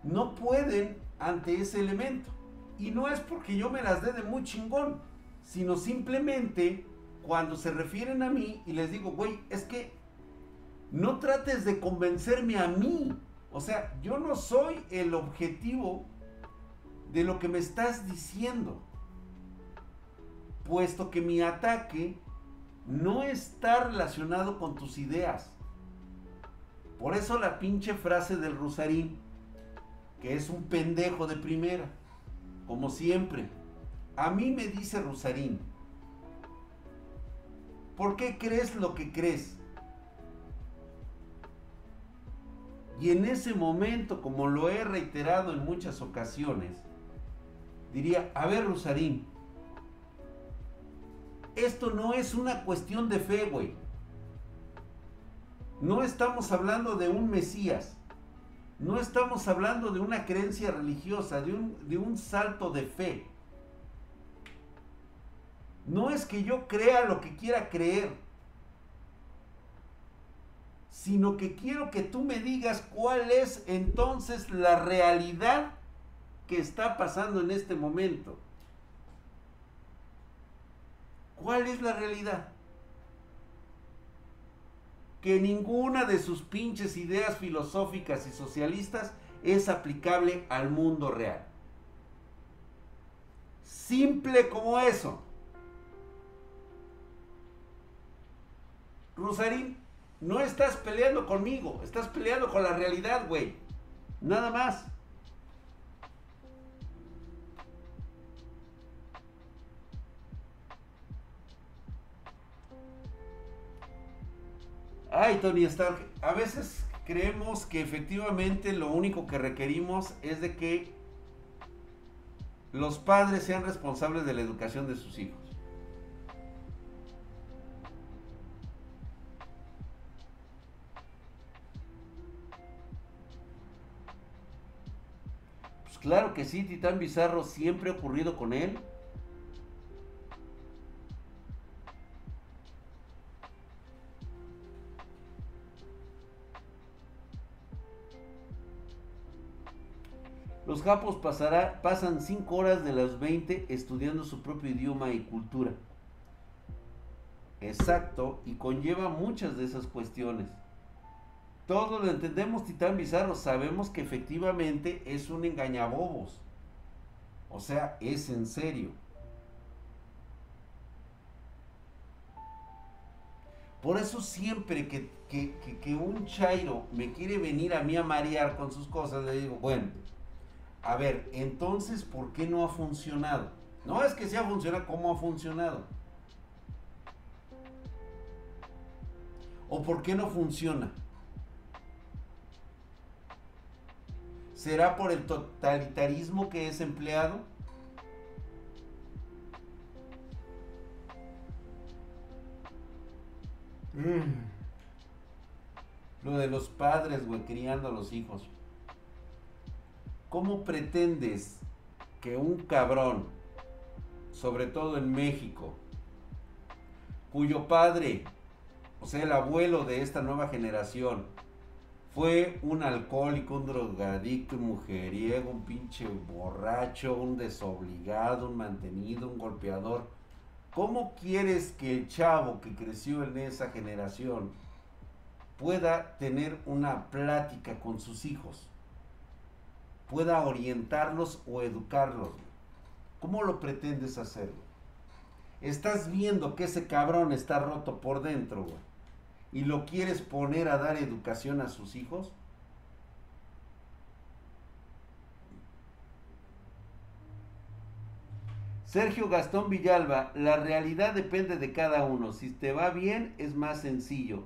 [0.03, 2.31] no pueden ante ese elemento.
[2.79, 5.01] Y no es porque yo me las dé de muy chingón,
[5.43, 6.87] sino simplemente
[7.23, 9.93] cuando se refieren a mí y les digo, güey, es que
[10.93, 13.17] no trates de convencerme a mí.
[13.51, 16.05] O sea, yo no soy el objetivo
[17.13, 18.83] de lo que me estás diciendo.
[20.65, 22.19] Puesto que mi ataque
[22.87, 25.51] no está relacionado con tus ideas.
[26.99, 29.19] Por eso la pinche frase del Rusarín,
[30.21, 31.87] que es un pendejo de primera,
[32.67, 33.49] como siempre.
[34.17, 35.61] A mí me dice Rusarín,
[37.97, 39.57] ¿por qué crees lo que crees?
[42.99, 46.83] Y en ese momento, como lo he reiterado en muchas ocasiones,
[47.93, 49.27] diría, a ver Rusarín,
[51.57, 53.75] esto no es una cuestión de fe, güey.
[55.81, 57.97] No estamos hablando de un Mesías.
[58.79, 63.27] No estamos hablando de una creencia religiosa, de un, de un salto de fe.
[65.87, 68.11] No es que yo crea lo que quiera creer,
[70.91, 75.73] sino que quiero que tú me digas cuál es entonces la realidad
[76.47, 78.39] que está pasando en este momento.
[81.47, 82.49] ¿Cuál es la realidad?
[85.21, 89.13] Que ninguna de sus pinches ideas filosóficas y socialistas
[89.45, 91.47] es aplicable al mundo real.
[93.63, 95.23] Simple como eso.
[99.17, 99.77] Rosarín,
[100.21, 103.55] no estás peleando conmigo, estás peleando con la realidad, güey.
[104.21, 104.85] Nada más.
[115.19, 120.93] Ay, Tony Stark, a veces creemos que efectivamente lo único que requerimos es de que
[122.75, 125.41] los padres sean responsables de la educación de sus hijos.
[135.85, 138.79] Pues claro que sí, Titán Bizarro siempre ha ocurrido con él.
[150.77, 155.73] Los japos pasará, pasan 5 horas de las 20 estudiando su propio idioma y cultura.
[157.63, 160.49] Exacto, y conlleva muchas de esas cuestiones.
[161.67, 166.43] Todos lo entendemos, Titán Bizarro, sabemos que efectivamente es un engañabobos.
[167.49, 168.91] O sea, es en serio.
[173.81, 178.59] Por eso siempre que, que, que un chairo me quiere venir a mí a marear
[178.59, 179.85] con sus cosas, le digo, bueno,
[180.87, 183.51] a ver, entonces, ¿por qué no ha funcionado?
[183.85, 185.85] No es que sea funcionado, ¿cómo ha funcionado?
[189.69, 190.93] ¿O por qué no funciona?
[194.55, 197.41] ¿Será por el totalitarismo que es empleado?
[203.93, 204.45] Mm.
[206.23, 208.49] Lo de los padres, güey, criando a los hijos.
[210.37, 211.57] ¿Cómo pretendes
[212.21, 213.25] que un cabrón,
[214.33, 215.73] sobre todo en México,
[217.33, 218.25] cuyo padre,
[219.01, 221.25] o sea, el abuelo de esta nueva generación,
[222.15, 229.39] fue un alcohólico, un drogadicto, un mujeriego, un pinche borracho, un desobligado, un mantenido, un
[229.39, 230.07] golpeador.
[230.71, 234.51] ¿Cómo quieres que el chavo que creció en esa generación
[235.57, 238.69] pueda tener una plática con sus hijos?
[240.09, 242.31] Pueda orientarlos o educarlos.
[243.21, 244.67] ¿Cómo lo pretendes hacerlo?
[245.61, 248.67] Estás viendo que ese cabrón está roto por dentro.
[249.53, 252.33] Y lo quieres poner a dar educación a sus hijos.
[258.85, 262.33] Sergio Gastón Villalba, la realidad depende de cada uno.
[262.33, 264.45] Si te va bien es más sencillo.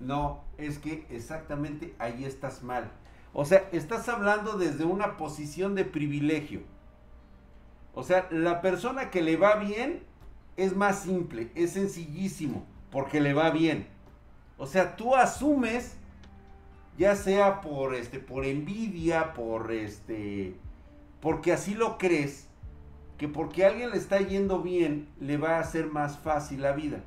[0.00, 2.90] No, es que exactamente ahí estás mal.
[3.32, 6.62] O sea, estás hablando desde una posición de privilegio.
[7.94, 10.02] O sea, la persona que le va bien
[10.56, 13.86] es más simple, es sencillísimo, porque le va bien.
[14.56, 15.96] O sea, tú asumes,
[16.96, 20.54] ya sea por este, por envidia, por este,
[21.20, 22.48] porque así lo crees,
[23.18, 27.02] que porque alguien le está yendo bien, le va a hacer más fácil la vida.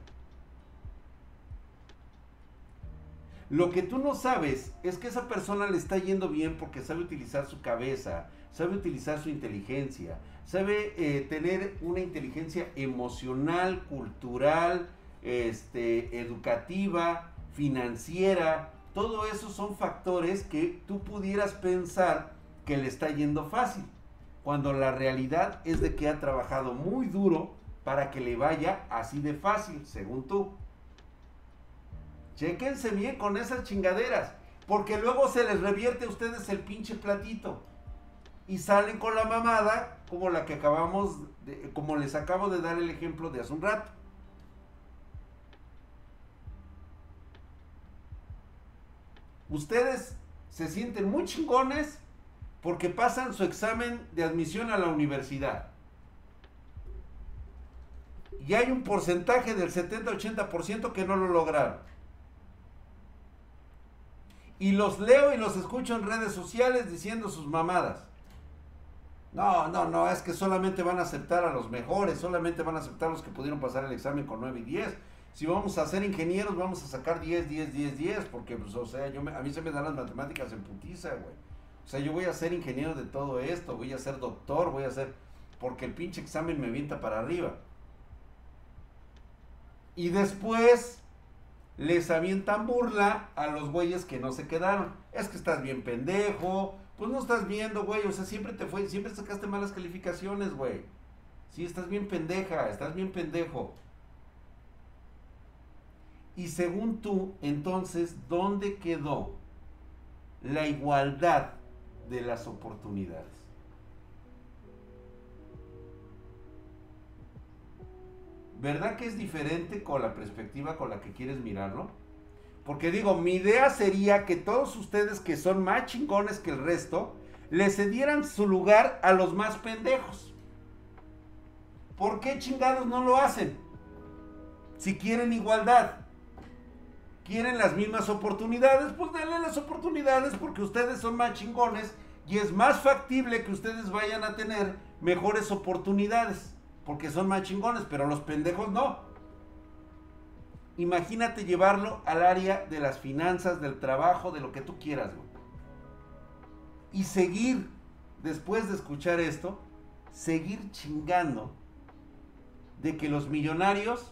[3.51, 7.01] Lo que tú no sabes es que esa persona le está yendo bien porque sabe
[7.01, 14.87] utilizar su cabeza, sabe utilizar su inteligencia, sabe eh, tener una inteligencia emocional, cultural,
[15.21, 18.71] este, educativa, financiera.
[18.93, 22.31] Todo eso son factores que tú pudieras pensar
[22.65, 23.83] que le está yendo fácil,
[24.45, 27.51] cuando la realidad es de que ha trabajado muy duro
[27.83, 30.53] para que le vaya así de fácil, según tú.
[32.41, 34.33] Chequense bien con esas chingaderas,
[34.65, 37.61] porque luego se les revierte a ustedes el pinche platito
[38.47, 42.79] y salen con la mamada como la que acabamos de, como les acabo de dar
[42.79, 43.91] el ejemplo de hace un rato.
[49.47, 50.15] Ustedes
[50.49, 51.99] se sienten muy chingones
[52.63, 55.67] porque pasan su examen de admisión a la universidad.
[58.47, 61.90] Y hay un porcentaje del 70-80% que no lo lograron.
[64.61, 68.03] Y los leo y los escucho en redes sociales diciendo sus mamadas.
[69.33, 72.79] No, no, no, es que solamente van a aceptar a los mejores, solamente van a
[72.79, 74.97] aceptar a los que pudieron pasar el examen con 9 y 10.
[75.33, 78.85] Si vamos a ser ingenieros, vamos a sacar 10, 10, 10, 10, porque, pues, o
[78.85, 81.33] sea, yo a mí se me dan las matemáticas en putiza, güey.
[81.83, 84.83] O sea, yo voy a ser ingeniero de todo esto, voy a ser doctor, voy
[84.83, 85.15] a ser,
[85.59, 87.55] porque el pinche examen me avienta para arriba.
[89.95, 91.00] Y después
[91.81, 94.93] les avientan burla a los güeyes que no se quedaron.
[95.13, 98.05] Es que estás bien pendejo, pues no estás viendo, güey.
[98.05, 100.85] O sea, siempre te fue, siempre sacaste malas calificaciones, güey.
[101.49, 103.73] Sí, estás bien pendeja, estás bien pendejo.
[106.35, 109.33] Y según tú, entonces, ¿dónde quedó
[110.43, 111.53] la igualdad
[112.11, 113.40] de las oportunidades?
[118.61, 121.89] ¿Verdad que es diferente con la perspectiva con la que quieres mirarlo?
[122.63, 127.15] Porque digo, mi idea sería que todos ustedes que son más chingones que el resto,
[127.49, 130.35] le cedieran su lugar a los más pendejos.
[131.97, 133.57] ¿Por qué chingados no lo hacen?
[134.77, 135.93] Si quieren igualdad,
[137.25, 141.95] quieren las mismas oportunidades, pues denle las oportunidades porque ustedes son más chingones
[142.27, 146.50] y es más factible que ustedes vayan a tener mejores oportunidades
[146.85, 148.99] porque son más chingones, pero los pendejos no.
[150.77, 155.11] Imagínate llevarlo al área de las finanzas, del trabajo, de lo que tú quieras,
[156.93, 157.69] Y seguir,
[158.23, 159.59] después de escuchar esto,
[160.11, 161.53] seguir chingando
[162.81, 164.11] de que los millonarios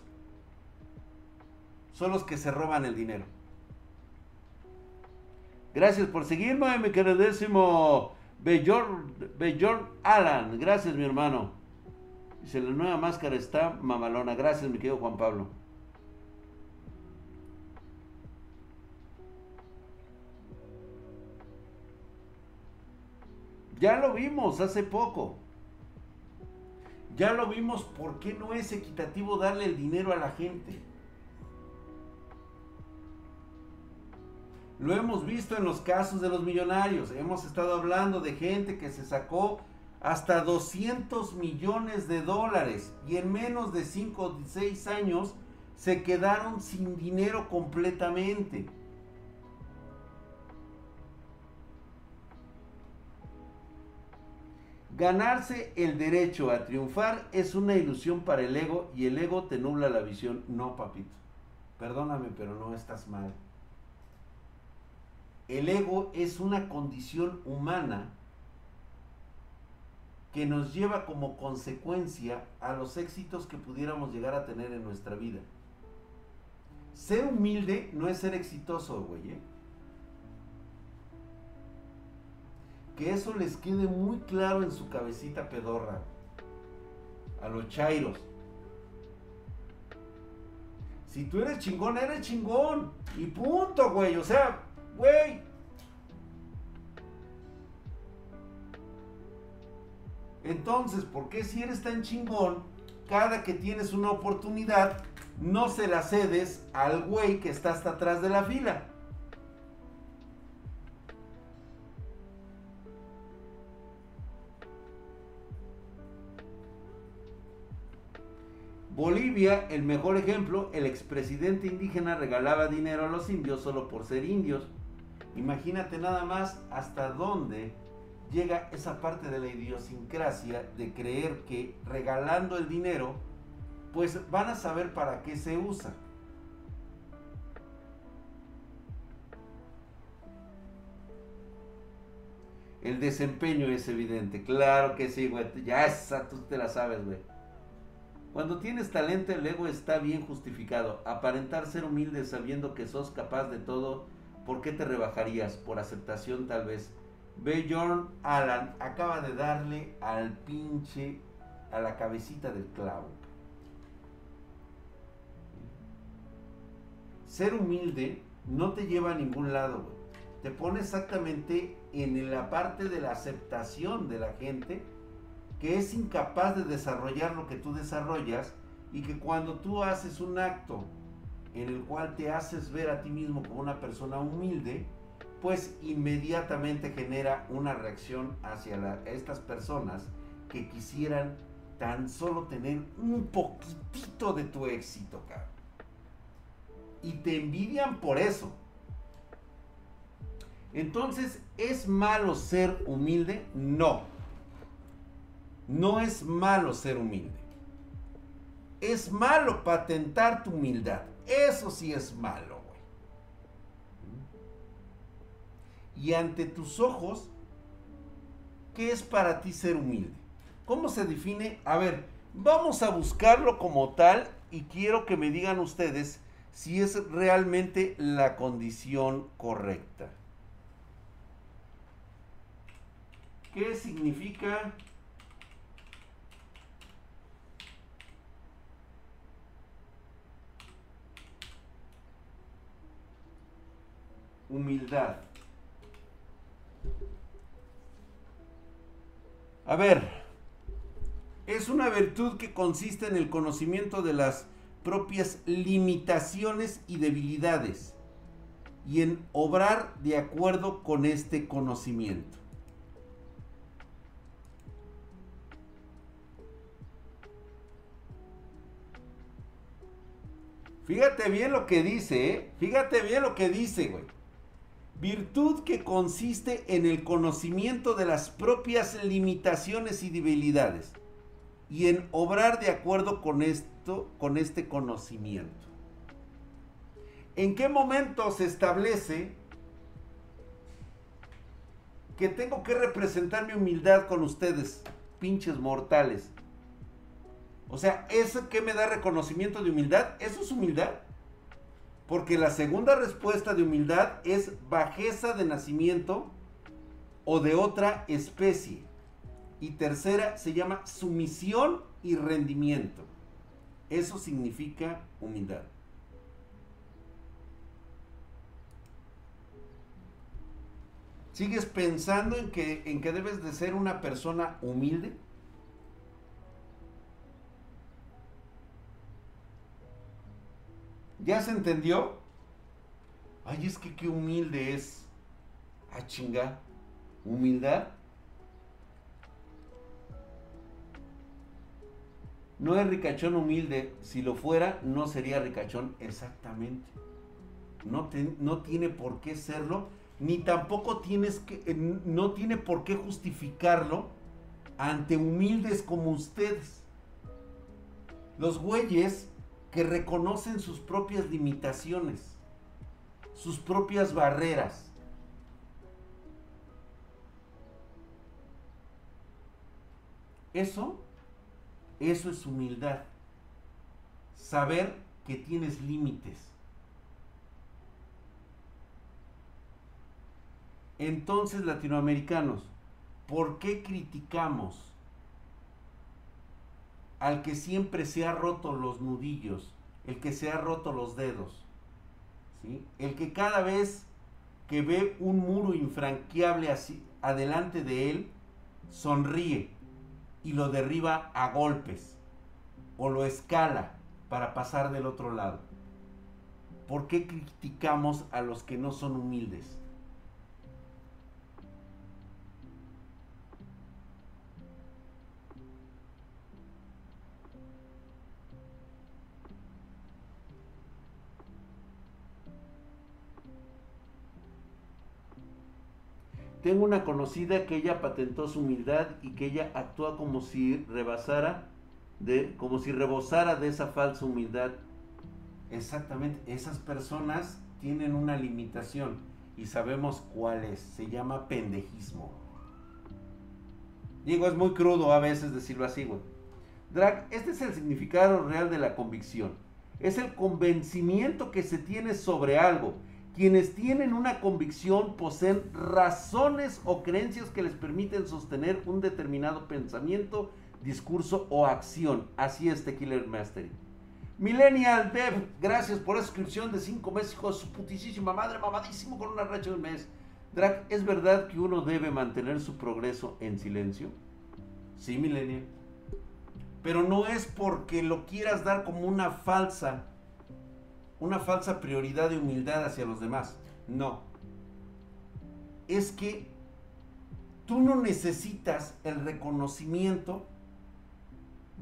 [1.93, 3.26] son los que se roban el dinero.
[5.74, 9.05] Gracias por seguirme, mi queridísimo Bellor,
[9.38, 10.57] Bellor Alan.
[10.59, 11.59] Gracias, mi hermano.
[12.41, 14.35] Dice, la nueva máscara está mamalona.
[14.35, 15.47] Gracias, mi querido Juan Pablo.
[23.79, 25.37] Ya lo vimos hace poco.
[27.15, 30.79] Ya lo vimos por qué no es equitativo darle el dinero a la gente.
[34.79, 37.11] Lo hemos visto en los casos de los millonarios.
[37.11, 39.59] Hemos estado hablando de gente que se sacó
[40.02, 45.36] hasta 200 millones de dólares y en menos de 5 o 6 años
[45.76, 48.66] se quedaron sin dinero completamente.
[54.97, 59.58] Ganarse el derecho a triunfar es una ilusión para el ego y el ego te
[59.58, 60.43] nubla la visión.
[60.50, 61.16] No, papito.
[61.78, 63.34] Perdóname, pero no estás mal.
[65.47, 68.10] El ego es una condición humana
[70.34, 75.15] que nos lleva como consecuencia a los éxitos que pudiéramos llegar a tener en nuestra
[75.15, 75.39] vida.
[76.93, 79.32] Ser humilde no es ser exitoso, güey.
[79.32, 79.39] ¿eh?
[82.95, 86.01] Que eso les quede muy claro en su cabecita pedorra.
[87.41, 88.19] A los chairos.
[91.07, 92.91] Si tú eres chingón, eres chingón.
[93.17, 94.17] Y punto, güey.
[94.17, 94.59] O sea,
[94.97, 95.49] güey.
[100.50, 102.64] Entonces, ¿por qué si eres tan chingón,
[103.08, 105.04] cada que tienes una oportunidad,
[105.39, 108.86] no se la cedes al güey que está hasta atrás de la fila?
[118.95, 124.26] Bolivia, el mejor ejemplo, el expresidente indígena regalaba dinero a los indios solo por ser
[124.26, 124.68] indios.
[125.36, 127.72] Imagínate nada más hasta dónde
[128.32, 133.15] llega esa parte de la idiosincrasia de creer que regalando el dinero,
[133.93, 135.93] pues van a saber para qué se usa.
[142.82, 145.45] El desempeño es evidente, claro que sí, güey.
[145.65, 147.17] Ya esa tú te la sabes, güey.
[148.32, 151.01] Cuando tienes talento, el ego está bien justificado.
[151.05, 154.05] Aparentar ser humilde sabiendo que sos capaz de todo,
[154.45, 155.55] ¿por qué te rebajarías?
[155.57, 156.93] Por aceptación tal vez.
[157.41, 161.21] Ve, John Alan acaba de darle al pinche,
[161.71, 163.07] a la cabecita del clavo.
[167.27, 169.85] Ser humilde no te lleva a ningún lado.
[170.43, 174.83] Te pone exactamente en la parte de la aceptación de la gente
[175.59, 178.53] que es incapaz de desarrollar lo que tú desarrollas
[178.91, 180.85] y que cuando tú haces un acto
[181.53, 184.85] en el cual te haces ver a ti mismo como una persona humilde,
[185.41, 190.03] pues inmediatamente genera una reacción hacia estas personas
[190.49, 191.37] que quisieran
[191.77, 195.47] tan solo tener un poquitito de tu éxito, cabrón.
[197.01, 198.51] Y te envidian por eso.
[200.73, 203.45] Entonces, ¿es malo ser humilde?
[203.55, 204.03] No.
[205.67, 207.39] No es malo ser humilde.
[208.81, 211.03] Es malo patentar tu humildad.
[211.25, 212.59] Eso sí es malo,
[216.00, 217.30] Y ante tus ojos,
[218.76, 220.14] ¿qué es para ti ser humilde?
[220.66, 221.60] ¿Cómo se define?
[221.66, 226.22] A ver, vamos a buscarlo como tal y quiero que me digan ustedes
[226.54, 230.10] si es realmente la condición correcta.
[233.54, 234.74] ¿Qué significa
[244.50, 245.28] humildad.
[249.70, 250.01] A ver,
[251.45, 254.47] es una virtud que consiste en el conocimiento de las
[254.84, 257.93] propias limitaciones y debilidades
[258.88, 262.36] y en obrar de acuerdo con este conocimiento.
[270.88, 272.51] Fíjate bien lo que dice, ¿eh?
[272.57, 274.18] Fíjate bien lo que dice, güey.
[275.00, 280.91] Virtud que consiste en el conocimiento de las propias limitaciones y debilidades
[281.70, 285.68] y en obrar de acuerdo con esto, con este conocimiento.
[287.38, 289.32] ¿En qué momento se establece
[292.18, 294.82] que tengo que representar mi humildad con ustedes,
[295.20, 296.30] pinches mortales?
[297.70, 300.16] O sea, ¿eso que me da reconocimiento de humildad?
[300.20, 300.89] ¿Eso es humildad?
[302.10, 306.32] Porque la segunda respuesta de humildad es bajeza de nacimiento
[307.24, 308.82] o de otra especie.
[309.62, 313.03] Y tercera se llama sumisión y rendimiento.
[313.91, 315.62] Eso significa humildad.
[321.32, 325.14] ¿Sigues pensando en que, en que debes de ser una persona humilde?
[331.26, 332.13] ¿Ya se entendió?
[333.45, 335.05] Ay, es que qué humilde es.
[335.91, 336.59] Ah, chinga.
[337.26, 337.88] Humildad.
[342.59, 343.93] No es ricachón humilde.
[344.01, 346.88] Si lo fuera, no sería ricachón exactamente.
[347.86, 348.09] No,
[348.39, 349.88] no tiene por qué serlo.
[350.20, 351.63] Ni tampoco tienes que.
[351.65, 354.07] Eh, no tiene por qué justificarlo
[354.78, 356.84] ante humildes como ustedes.
[358.38, 359.30] Los güeyes
[359.72, 362.38] que reconocen sus propias limitaciones,
[363.36, 364.91] sus propias barreras.
[370.53, 370.99] Eso,
[371.99, 373.03] eso es humildad.
[374.36, 374.95] Saber
[375.28, 376.38] que tienes límites.
[380.97, 382.63] Entonces, latinoamericanos,
[383.28, 384.88] ¿por qué criticamos
[387.20, 389.74] al que siempre se ha roto los nudillos,
[390.07, 391.65] el que se ha roto los dedos,
[392.61, 392.84] ¿sí?
[392.97, 394.05] el que cada vez
[394.67, 398.32] que ve un muro infranqueable así, adelante de él,
[398.89, 399.70] sonríe
[400.43, 402.17] y lo derriba a golpes
[402.97, 403.93] o lo escala
[404.30, 405.59] para pasar del otro lado.
[406.88, 409.78] ¿Por qué criticamos a los que no son humildes?
[426.62, 431.70] Tengo una conocida que ella patentó su humildad y que ella actúa como si rebasara
[432.20, 434.72] de, como si rebosara de esa falsa humildad.
[435.72, 439.20] Exactamente, esas personas tienen una limitación
[439.55, 442.32] y sabemos cuál es, se llama pendejismo.
[444.26, 446.20] Digo, es muy crudo a veces decirlo así, güey.
[446.91, 449.53] Drag, este es el significado real de la convicción.
[449.99, 452.95] Es el convencimiento que se tiene sobre algo.
[453.39, 460.51] Quienes tienen una convicción poseen razones o creencias que les permiten sostener un determinado pensamiento,
[460.83, 462.27] discurso o acción.
[462.35, 463.71] Así es Killer Mastery.
[464.39, 469.29] Millennial Dev, gracias por la suscripción de 5 meses, hijo su putísima madre, mamadísimo con
[469.29, 470.09] una racha de un mes.
[470.51, 474.09] Drag, ¿es verdad que uno debe mantener su progreso en silencio?
[474.97, 475.63] Sí, Millennial.
[476.83, 480.09] Pero no es porque lo quieras dar como una falsa,
[481.20, 483.57] una falsa prioridad de humildad hacia los demás.
[483.88, 484.22] No.
[485.88, 486.47] Es que
[487.65, 490.45] tú no necesitas el reconocimiento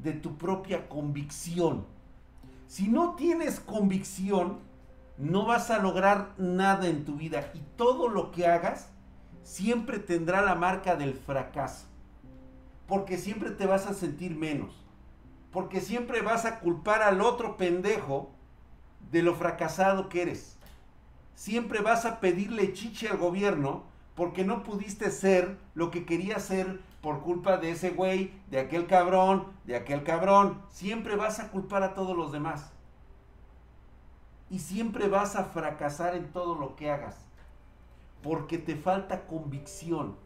[0.02, 1.84] de tu propia convicción.
[2.66, 4.58] Si no tienes convicción,
[5.16, 8.90] no vas a lograr nada en tu vida y todo lo que hagas
[9.42, 11.86] siempre tendrá la marca del fracaso.
[12.86, 14.84] Porque siempre te vas a sentir menos.
[15.50, 18.30] Porque siempre vas a culpar al otro pendejo
[19.10, 20.56] de lo fracasado que eres.
[21.34, 23.84] Siempre vas a pedirle chiche al gobierno
[24.14, 28.86] porque no pudiste ser lo que querías ser por culpa de ese güey, de aquel
[28.86, 30.60] cabrón, de aquel cabrón.
[30.70, 32.72] Siempre vas a culpar a todos los demás
[34.50, 37.16] y siempre vas a fracasar en todo lo que hagas,
[38.22, 40.16] porque te falta convicción.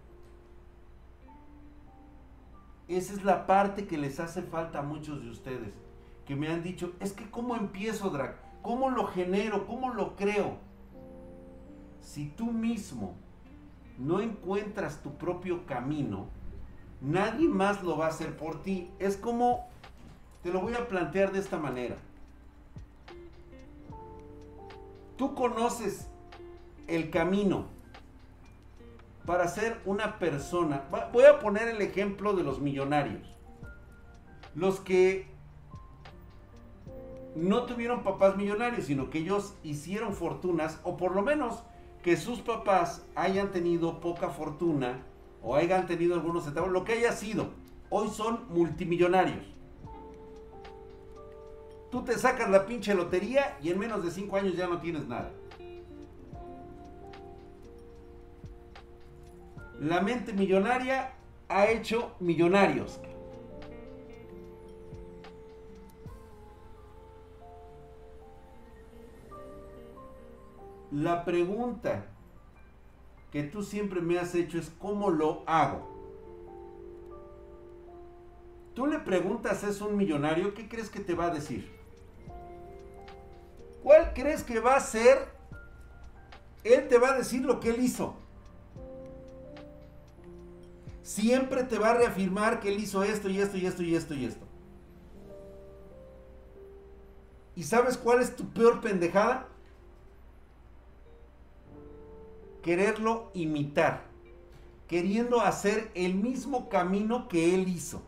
[2.88, 5.72] Esa es la parte que les hace falta a muchos de ustedes,
[6.26, 8.36] que me han dicho, es que ¿cómo empiezo, Drag?
[8.62, 9.66] ¿Cómo lo genero?
[9.66, 10.56] ¿Cómo lo creo?
[12.00, 13.14] Si tú mismo
[13.98, 16.26] no encuentras tu propio camino,
[17.00, 18.90] nadie más lo va a hacer por ti.
[18.98, 19.68] Es como,
[20.42, 21.96] te lo voy a plantear de esta manera
[25.22, 26.08] tú conoces
[26.88, 27.66] el camino
[29.24, 30.82] para ser una persona.
[31.12, 33.22] Voy a poner el ejemplo de los millonarios.
[34.56, 35.31] Los que
[37.34, 41.62] no tuvieron papás millonarios, sino que ellos hicieron fortunas, o por lo menos
[42.02, 45.02] que sus papás hayan tenido poca fortuna,
[45.42, 47.50] o hayan tenido algunos centavos, lo que haya sido.
[47.90, 49.44] Hoy son multimillonarios.
[51.90, 55.06] Tú te sacas la pinche lotería y en menos de 5 años ya no tienes
[55.06, 55.30] nada.
[59.78, 61.12] La mente millonaria
[61.48, 63.00] ha hecho millonarios.
[70.92, 72.04] La pregunta
[73.30, 75.88] que tú siempre me has hecho es ¿cómo lo hago?
[78.74, 81.70] Tú le preguntas es un millonario, ¿qué crees que te va a decir?
[83.82, 85.28] ¿Cuál crees que va a ser?
[86.62, 88.14] Él te va a decir lo que él hizo.
[91.02, 94.14] Siempre te va a reafirmar que él hizo esto y esto y esto y esto
[94.14, 94.46] y esto.
[97.56, 99.48] ¿Y sabes cuál es tu peor pendejada?
[102.62, 104.04] Quererlo imitar.
[104.88, 108.02] Queriendo hacer el mismo camino que él hizo.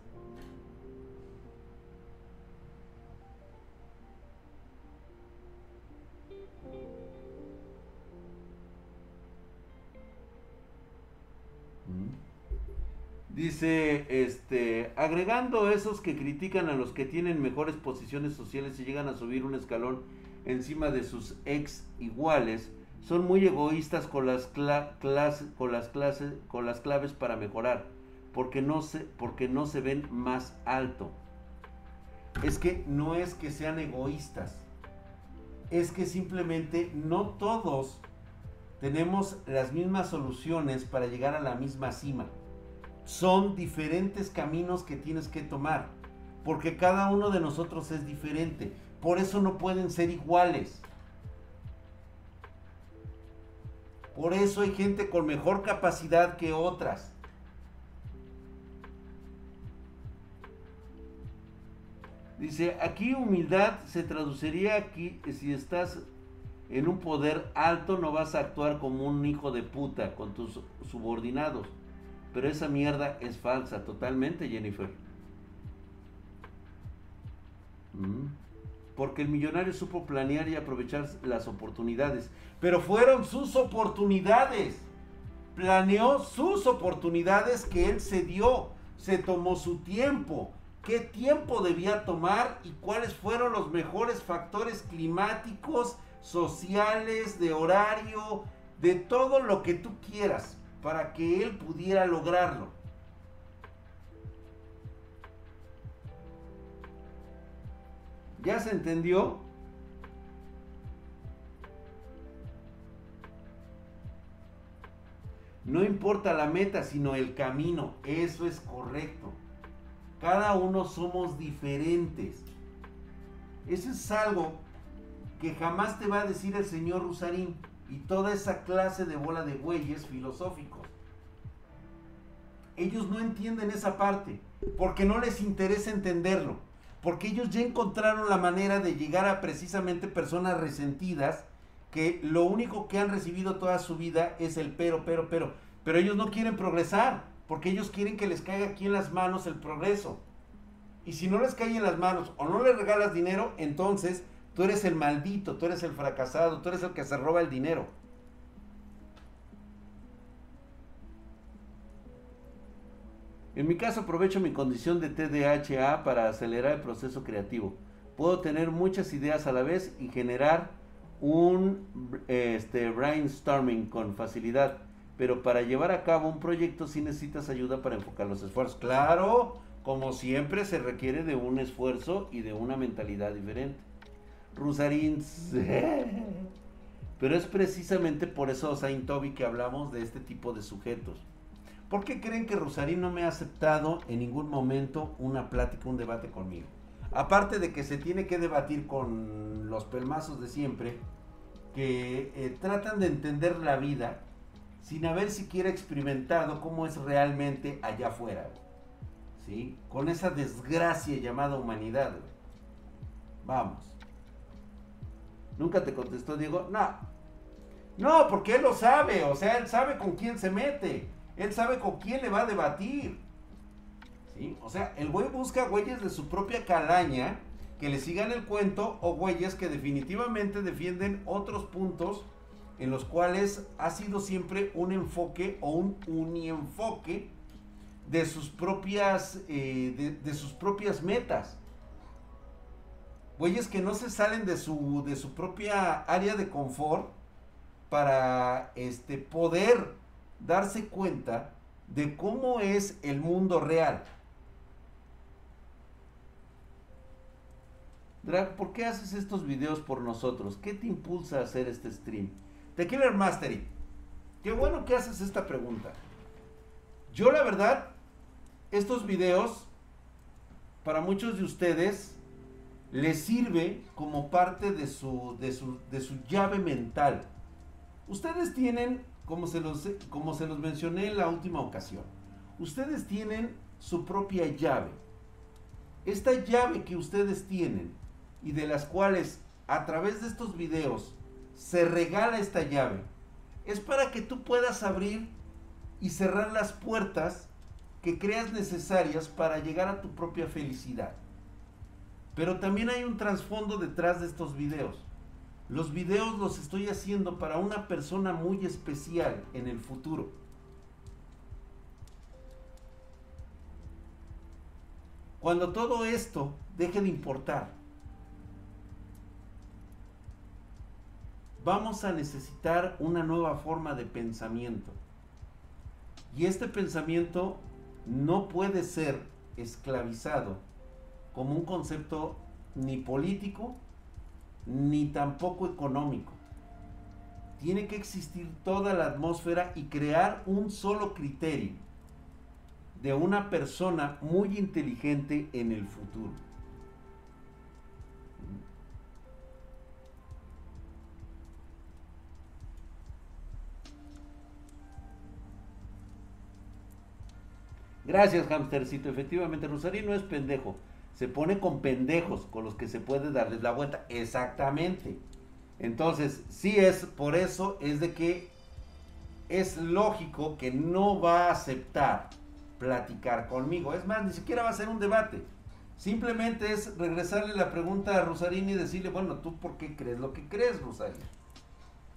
[13.34, 19.08] Dice, este, agregando esos que critican a los que tienen mejores posiciones sociales y llegan
[19.08, 20.02] a subir un escalón
[20.44, 22.70] encima de sus ex iguales,
[23.04, 27.86] son muy egoístas con las, con las, clases, con las claves para mejorar,
[28.32, 28.80] porque no,
[29.16, 31.10] porque no se ven más alto.
[32.42, 34.58] Es que no es que sean egoístas,
[35.70, 38.00] es que simplemente no todos
[38.80, 42.26] tenemos las mismas soluciones para llegar a la misma cima
[43.04, 45.88] son diferentes caminos que tienes que tomar,
[46.44, 50.80] porque cada uno de nosotros es diferente, por eso no pueden ser iguales.
[54.16, 57.12] Por eso hay gente con mejor capacidad que otras.
[62.38, 66.00] Dice, aquí humildad se traduciría aquí, si estás
[66.68, 70.60] en un poder alto no vas a actuar como un hijo de puta con tus
[70.90, 71.68] subordinados
[72.34, 74.90] pero esa mierda es falsa totalmente, Jennifer.
[77.94, 78.26] Mm.
[78.96, 82.30] Porque el millonario supo planear y aprovechar las oportunidades
[82.64, 84.80] pero fueron sus oportunidades.
[85.54, 90.50] Planeó sus oportunidades que él se dio, se tomó su tiempo,
[90.82, 98.44] qué tiempo debía tomar y cuáles fueron los mejores factores climáticos, sociales, de horario,
[98.80, 102.68] de todo lo que tú quieras para que él pudiera lograrlo.
[108.42, 109.43] ¿Ya se entendió?
[115.64, 117.94] No importa la meta, sino el camino.
[118.04, 119.32] Eso es correcto.
[120.20, 122.42] Cada uno somos diferentes.
[123.66, 124.52] Eso es algo
[125.40, 127.56] que jamás te va a decir el señor Rusarín
[127.88, 130.86] y toda esa clase de bola de bueyes filosóficos.
[132.76, 134.40] Ellos no entienden esa parte
[134.76, 136.56] porque no les interesa entenderlo.
[137.00, 141.44] Porque ellos ya encontraron la manera de llegar a precisamente personas resentidas
[141.94, 145.54] que lo único que han recibido toda su vida es el pero, pero, pero.
[145.84, 149.46] Pero ellos no quieren progresar, porque ellos quieren que les caiga aquí en las manos
[149.46, 150.18] el progreso.
[151.06, 154.24] Y si no les cae en las manos o no les regalas dinero, entonces
[154.56, 157.48] tú eres el maldito, tú eres el fracasado, tú eres el que se roba el
[157.48, 157.86] dinero.
[163.54, 167.76] En mi caso aprovecho mi condición de TDHA para acelerar el proceso creativo.
[168.16, 170.82] Puedo tener muchas ideas a la vez y generar
[171.20, 171.86] un
[172.28, 174.78] este, brainstorming con facilidad.
[175.16, 178.78] Pero para llevar a cabo un proyecto sí necesitas ayuda para enfocar los esfuerzos.
[178.78, 183.78] Claro, como siempre se requiere de un esfuerzo y de una mentalidad diferente.
[184.56, 185.24] Rusarín.
[187.20, 191.18] Pero es precisamente por eso, Saint Toby, que hablamos de este tipo de sujetos.
[191.88, 195.96] ¿Por qué creen que Rosarín no me ha aceptado en ningún momento una plática, un
[195.96, 196.66] debate conmigo?
[197.14, 200.98] Aparte de que se tiene que debatir con los pelmazos de siempre,
[201.74, 204.20] que eh, tratan de entender la vida
[204.82, 208.50] sin haber siquiera experimentado cómo es realmente allá afuera.
[209.46, 209.78] ¿Sí?
[209.88, 212.16] Con esa desgracia llamada humanidad.
[213.44, 213.94] Vamos.
[215.58, 216.68] ¿Nunca te contestó Diego?
[216.70, 217.14] No.
[217.96, 219.24] No, porque él lo sabe.
[219.24, 221.08] O sea, él sabe con quién se mete.
[221.36, 223.23] Él sabe con quién le va a debatir.
[224.62, 227.40] O sea, el güey busca güeyes de su propia calaña
[227.78, 232.24] que le sigan el cuento o güeyes que definitivamente defienden otros puntos
[232.78, 237.30] en los cuales ha sido siempre un enfoque o un unienfoque
[238.08, 241.56] de sus propias, eh, de, sus propias metas.
[243.38, 247.10] Güeyes que no se salen de su, de su propia área de confort
[247.88, 249.94] para este, poder
[250.40, 251.52] darse cuenta
[251.88, 254.04] de cómo es el mundo real.
[258.24, 260.58] Drag, ¿por qué haces estos videos por nosotros?
[260.62, 262.30] ¿Qué te impulsa a hacer este stream?
[262.74, 263.66] The Killer Mastery.
[264.42, 265.92] Qué bueno que haces esta pregunta.
[267.12, 267.90] Yo la verdad,
[268.70, 269.66] estos videos,
[270.84, 272.14] para muchos de ustedes,
[272.92, 277.26] les sirve como parte de su, de su, de su llave mental.
[278.08, 282.04] Ustedes tienen como se, los, como se los mencioné en la última ocasión,
[282.58, 284.90] ustedes tienen su propia llave.
[286.06, 288.03] Esta llave que ustedes tienen
[288.44, 291.14] y de las cuales a través de estos videos
[291.56, 293.02] se regala esta llave,
[293.64, 295.28] es para que tú puedas abrir
[296.00, 297.48] y cerrar las puertas
[298.02, 301.14] que creas necesarias para llegar a tu propia felicidad.
[302.34, 305.02] Pero también hay un trasfondo detrás de estos videos.
[305.70, 310.30] Los videos los estoy haciendo para una persona muy especial en el futuro.
[315.40, 317.72] Cuando todo esto deje de importar,
[321.64, 324.92] vamos a necesitar una nueva forma de pensamiento.
[326.36, 327.56] Y este pensamiento
[328.06, 329.22] no puede ser
[329.56, 330.58] esclavizado
[331.32, 332.36] como un concepto
[332.74, 333.76] ni político
[334.66, 336.32] ni tampoco económico.
[337.60, 341.72] Tiene que existir toda la atmósfera y crear un solo criterio
[343.02, 346.43] de una persona muy inteligente en el futuro.
[358.04, 359.08] Gracias, hamstercito.
[359.08, 360.76] Efectivamente, Rosario no es pendejo
[361.14, 364.04] se pone con pendejos con los que se puede darles la vuelta.
[364.08, 365.16] Exactamente.
[365.78, 368.50] Entonces, sí es por eso, es de que
[369.48, 372.30] es lógico que no va a aceptar
[372.78, 373.94] platicar conmigo.
[373.94, 375.42] Es más, ni siquiera va a ser un debate.
[375.96, 380.32] Simplemente es regresarle la pregunta a Rosarini y decirle, bueno, ¿tú por qué crees lo
[380.32, 381.24] que crees, Rosarini?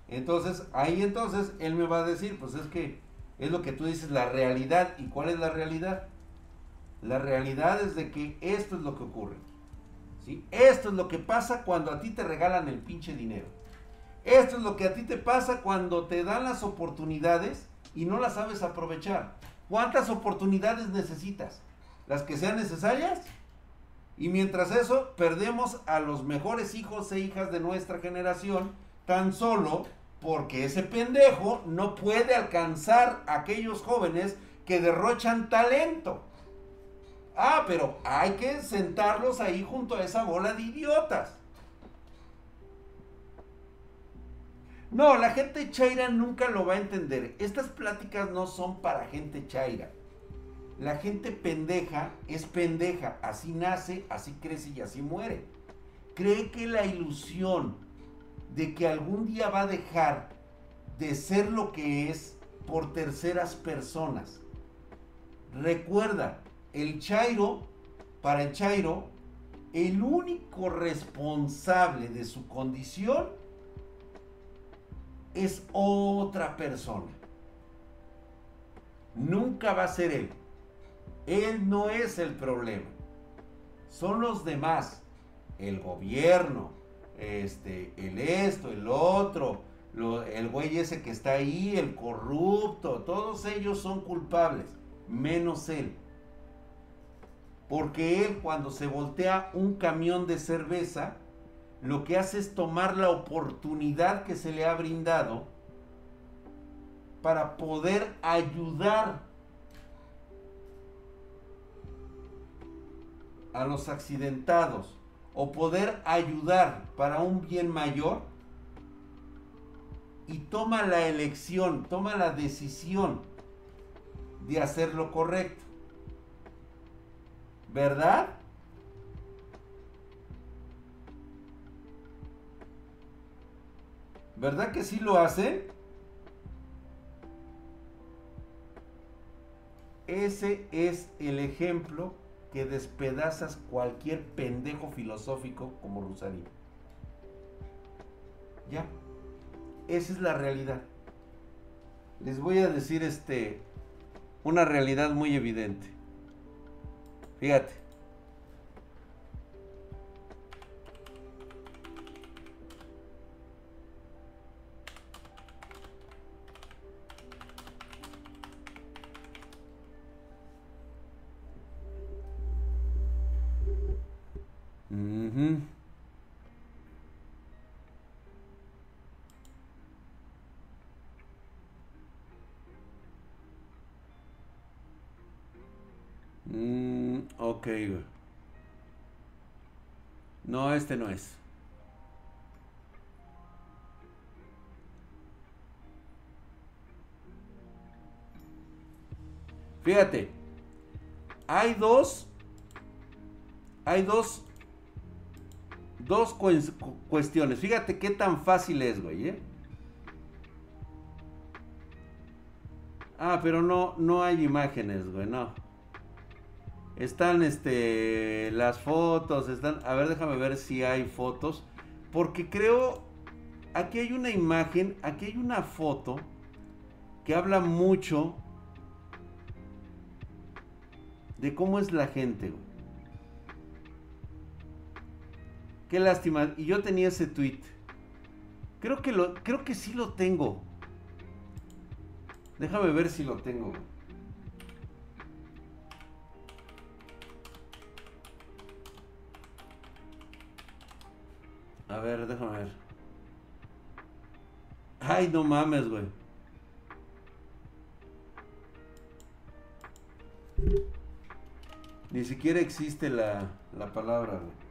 [0.07, 2.99] Entonces, ahí entonces él me va a decir, pues es que
[3.39, 4.95] es lo que tú dices, la realidad.
[4.97, 6.07] ¿Y cuál es la realidad?
[7.01, 9.35] La realidad es de que esto es lo que ocurre.
[10.25, 10.45] ¿sí?
[10.51, 13.45] Esto es lo que pasa cuando a ti te regalan el pinche dinero.
[14.23, 18.19] Esto es lo que a ti te pasa cuando te dan las oportunidades y no
[18.19, 19.35] las sabes aprovechar.
[19.69, 21.61] ¿Cuántas oportunidades necesitas?
[22.07, 23.21] ¿Las que sean necesarias?
[24.17, 28.71] Y mientras eso, perdemos a los mejores hijos e hijas de nuestra generación,
[29.05, 29.85] tan solo
[30.21, 36.23] porque ese pendejo no puede alcanzar a aquellos jóvenes que derrochan talento.
[37.35, 41.35] Ah, pero hay que sentarlos ahí junto a esa bola de idiotas.
[44.89, 47.35] No, la gente chaira nunca lo va a entender.
[47.39, 49.91] Estas pláticas no son para gente chaira.
[50.79, 53.17] La gente pendeja es pendeja.
[53.21, 55.45] Así nace, así crece y así muere.
[56.15, 57.86] Cree que la ilusión
[58.57, 60.29] de que algún día va a dejar
[60.97, 62.35] de ser lo que es
[62.65, 64.41] por terceras personas.
[65.53, 66.41] Recuerda,
[66.73, 67.67] el Chairo,
[68.19, 69.09] para el Chairo,
[69.73, 73.29] el único responsable de su condición
[75.35, 77.11] es otra persona.
[79.13, 80.29] Nunca va a ser él.
[81.27, 82.89] Él no es el problema.
[83.91, 85.03] Son los demás.
[85.59, 86.76] El gobierno,
[87.17, 89.61] este, el esto, el otro,
[90.31, 94.67] el güey ese que está ahí, el corrupto, todos ellos son culpables,
[95.07, 95.95] menos él.
[97.67, 101.17] Porque él cuando se voltea un camión de cerveza,
[101.81, 105.45] lo que hace es tomar la oportunidad que se le ha brindado
[107.21, 109.21] para poder ayudar
[113.53, 114.96] a los accidentados
[115.39, 118.23] o poder ayudar para un bien mayor
[120.27, 123.21] y toma la elección, toma la decisión
[124.47, 125.63] de hacer lo correcto.
[127.71, 128.29] ¿Verdad?
[134.37, 135.67] ¿Verdad que sí lo hace?
[140.07, 142.15] Ese es el ejemplo
[142.65, 146.43] despedazas cualquier pendejo filosófico como Rosario.
[148.71, 148.85] Ya.
[149.87, 150.81] Esa es la realidad.
[152.19, 153.61] Les voy a decir este
[154.43, 155.87] una realidad muy evidente.
[157.39, 157.86] Fíjate.
[190.47, 191.35] No, este no es.
[199.83, 200.31] Fíjate.
[201.47, 202.27] Hay dos.
[203.85, 204.46] Hay dos.
[206.07, 206.33] Dos
[207.09, 207.59] cuestiones.
[207.59, 209.39] Fíjate qué tan fácil es, güey, ¿eh?
[213.19, 215.53] Ah, pero no, no hay imágenes, güey, no.
[216.95, 221.63] Están este las fotos, están, a ver, déjame ver si hay fotos,
[222.11, 223.03] porque creo
[223.73, 226.17] aquí hay una imagen, aquí hay una foto
[227.23, 228.35] que habla mucho
[231.37, 232.53] de cómo es la gente.
[235.89, 237.61] Qué lástima, y yo tenía ese tweet.
[238.79, 240.61] Creo que lo creo que sí lo tengo.
[242.59, 243.71] Déjame ver si lo tengo.
[251.87, 252.71] A ver, déjame ver.
[254.99, 256.05] Ay, no mames, güey.
[262.11, 264.66] Ni siquiera existe la, la palabra, güey.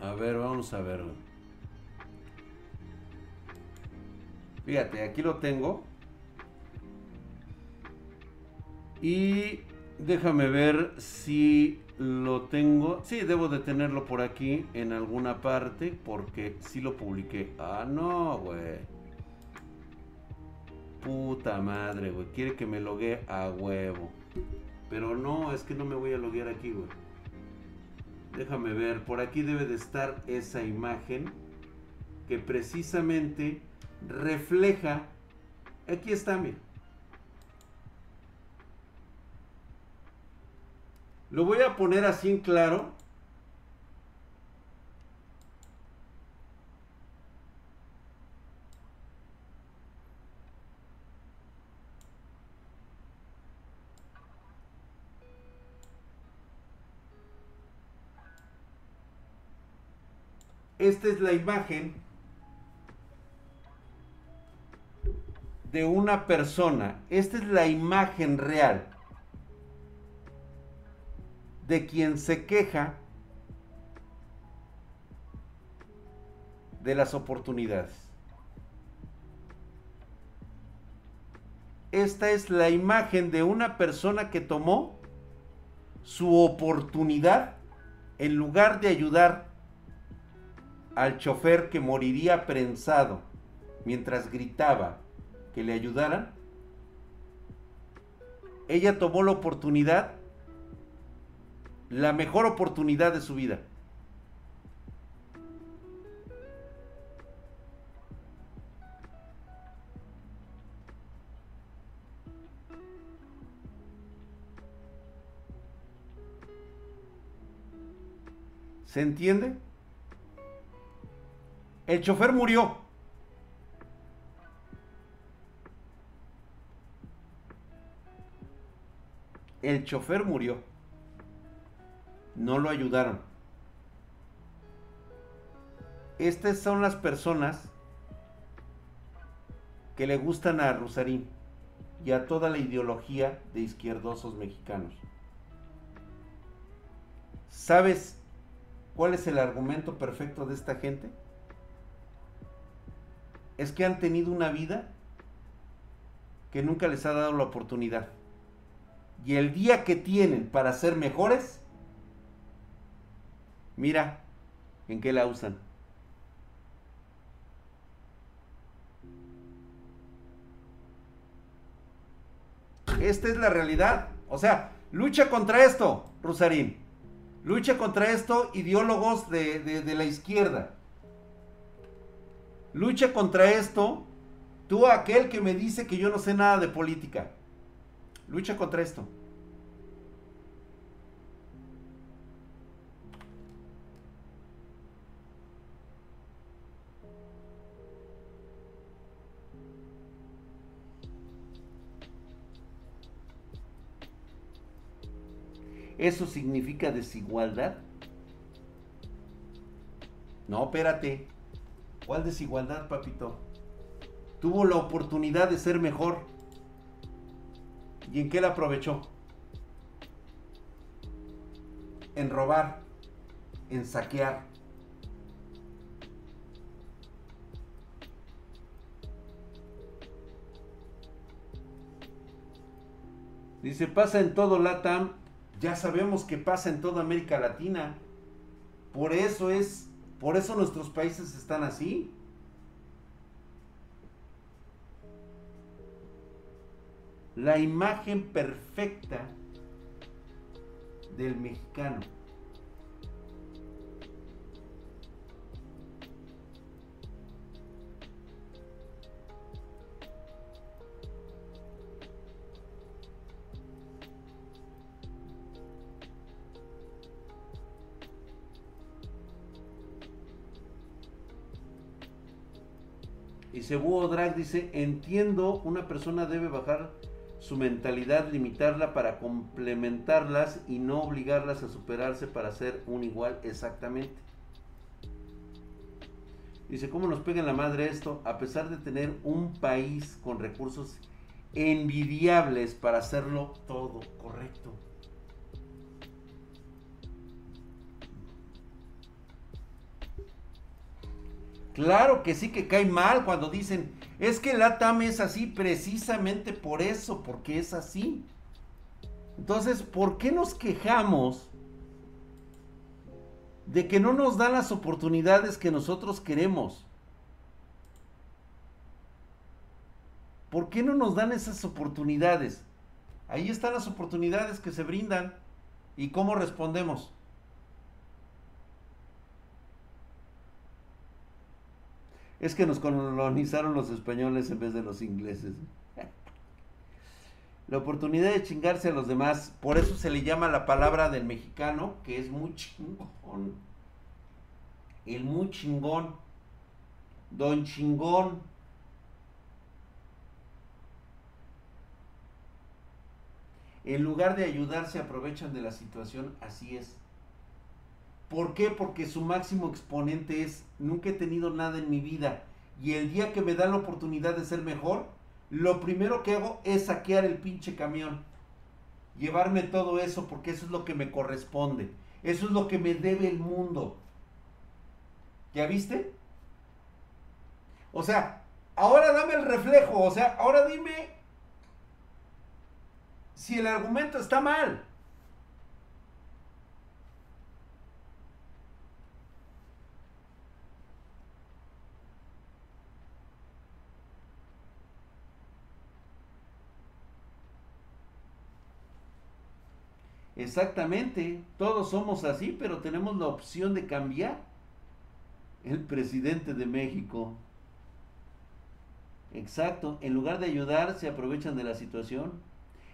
[0.00, 1.02] A ver, vamos a ver.
[4.64, 5.82] Fíjate, aquí lo tengo.
[9.02, 9.60] Y
[9.98, 13.00] déjame ver si lo tengo.
[13.04, 17.52] Sí, debo de tenerlo por aquí en alguna parte porque sí lo publiqué.
[17.58, 18.78] Ah, no, güey.
[21.02, 22.26] Puta madre, güey.
[22.28, 24.10] Quiere que me logue a huevo.
[24.88, 26.88] Pero no, es que no me voy a loguear aquí, güey.
[28.40, 29.04] Déjame ver.
[29.04, 31.30] Por aquí debe de estar esa imagen
[32.26, 33.60] que precisamente
[34.08, 35.02] refleja.
[35.86, 36.56] Aquí está, mira.
[41.30, 42.94] Lo voy a poner así en claro.
[60.80, 61.94] Esta es la imagen
[65.70, 66.96] de una persona.
[67.10, 68.86] Esta es la imagen real
[71.68, 72.94] de quien se queja
[76.82, 77.92] de las oportunidades.
[81.92, 84.98] Esta es la imagen de una persona que tomó
[86.04, 87.56] su oportunidad
[88.18, 89.49] en lugar de ayudar
[90.94, 93.20] al chofer que moriría prensado
[93.84, 94.98] mientras gritaba
[95.54, 96.32] que le ayudaran,
[98.68, 100.20] ella tomó la oportunidad
[101.90, 103.58] la mejor oportunidad de su vida.
[118.86, 119.56] ¿Se entiende?
[121.90, 122.76] El chofer murió.
[129.60, 130.58] El chofer murió
[132.36, 133.18] no lo ayudaron.
[136.20, 137.68] Estas son las personas
[139.96, 141.28] que le gustan a Rusarín
[142.04, 144.94] y a toda la ideología de izquierdosos mexicanos.
[147.48, 148.16] ¿Sabes
[148.94, 151.10] cuál es el argumento perfecto de esta gente?
[153.60, 154.88] Es que han tenido una vida
[156.50, 158.08] que nunca les ha dado la oportunidad.
[159.24, 161.60] Y el día que tienen para ser mejores,
[163.80, 164.20] Mira
[164.88, 165.56] en qué la usan.
[173.00, 174.08] Esta es la realidad.
[174.28, 176.76] O sea, lucha contra esto, Rosarín.
[177.42, 180.74] Lucha contra esto, ideólogos de, de la izquierda.
[182.72, 184.04] Lucha contra esto,
[184.68, 187.32] tú aquel que me dice que yo no sé nada de política.
[188.28, 189.06] Lucha contra esto.
[205.98, 207.74] ¿Eso significa desigualdad?
[210.48, 211.26] No, espérate.
[212.10, 213.38] ¿Cuál desigualdad, papito?
[214.40, 216.26] Tuvo la oportunidad de ser mejor.
[218.12, 219.02] ¿Y en qué la aprovechó?
[222.16, 222.80] En robar,
[223.68, 224.44] en saquear.
[233.62, 235.12] Dice, pasa en todo LATAM
[235.60, 237.94] ya sabemos que pasa en toda América Latina.
[238.92, 239.89] Por eso es,
[240.20, 242.10] por eso nuestros países están así.
[247.34, 249.26] La imagen perfecta
[251.16, 252.19] del mexicano.
[273.76, 276.90] Búho Drag dice, entiendo, una persona debe bajar
[277.38, 284.14] su mentalidad, limitarla para complementarlas y no obligarlas a superarse para ser un igual exactamente.
[286.68, 288.20] Dice, ¿cómo nos pega en la madre esto?
[288.24, 290.98] A pesar de tener un país con recursos
[291.52, 294.72] envidiables para hacerlo todo correcto.
[301.80, 306.52] Claro que sí que cae mal cuando dicen, es que la TAM es así precisamente
[306.52, 308.22] por eso, porque es así.
[309.38, 311.48] Entonces, ¿por qué nos quejamos
[313.64, 316.84] de que no nos dan las oportunidades que nosotros queremos?
[320.50, 322.62] ¿Por qué no nos dan esas oportunidades?
[323.26, 325.34] Ahí están las oportunidades que se brindan.
[325.96, 327.10] ¿Y cómo respondemos?
[332.40, 335.54] Es que nos colonizaron los españoles en vez de los ingleses.
[337.68, 341.24] La oportunidad de chingarse a los demás, por eso se le llama la palabra del
[341.24, 343.54] mexicano, que es muy chingón.
[345.06, 346.16] El muy chingón.
[347.30, 348.40] Don chingón.
[353.84, 356.96] En lugar de ayudar, se aprovechan de la situación, así es.
[358.30, 358.70] ¿Por qué?
[358.70, 362.44] Porque su máximo exponente es, nunca he tenido nada en mi vida
[362.80, 365.06] y el día que me da la oportunidad de ser mejor,
[365.50, 368.24] lo primero que hago es saquear el pinche camión.
[369.18, 371.90] Llevarme todo eso porque eso es lo que me corresponde.
[372.22, 373.98] Eso es lo que me debe el mundo.
[375.52, 376.14] ¿Ya viste?
[377.92, 378.44] O sea,
[378.76, 380.04] ahora dame el reflejo.
[380.04, 381.10] O sea, ahora dime
[383.34, 384.84] si el argumento está mal.
[400.40, 404.40] Exactamente, todos somos así, pero tenemos la opción de cambiar.
[405.64, 407.34] El presidente de México.
[409.34, 412.32] Exacto, en lugar de ayudar, se aprovechan de la situación.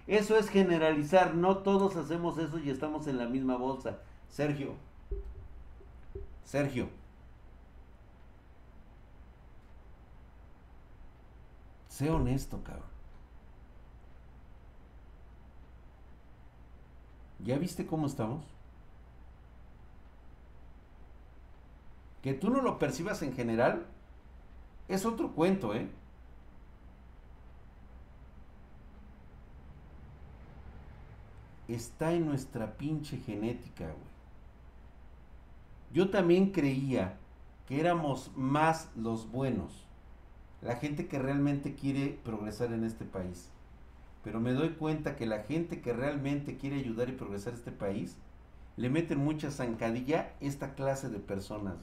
[0.09, 3.99] Eso es generalizar, no todos hacemos eso y estamos en la misma bolsa.
[4.29, 4.75] Sergio,
[6.45, 6.89] Sergio,
[11.89, 12.96] sé honesto, cabrón.
[17.45, 18.45] ¿Ya viste cómo estamos?
[22.23, 23.87] Que tú no lo percibas en general
[24.89, 25.89] es otro cuento, ¿eh?
[31.69, 34.17] Está en nuestra pinche genética, güey.
[35.93, 37.19] Yo también creía
[37.67, 39.85] que éramos más los buenos,
[40.63, 43.51] la gente que realmente quiere progresar en este país
[44.27, 48.17] pero me doy cuenta que la gente que realmente quiere ayudar y progresar este país,
[48.77, 51.77] le meten mucha zancadilla esta clase de personas.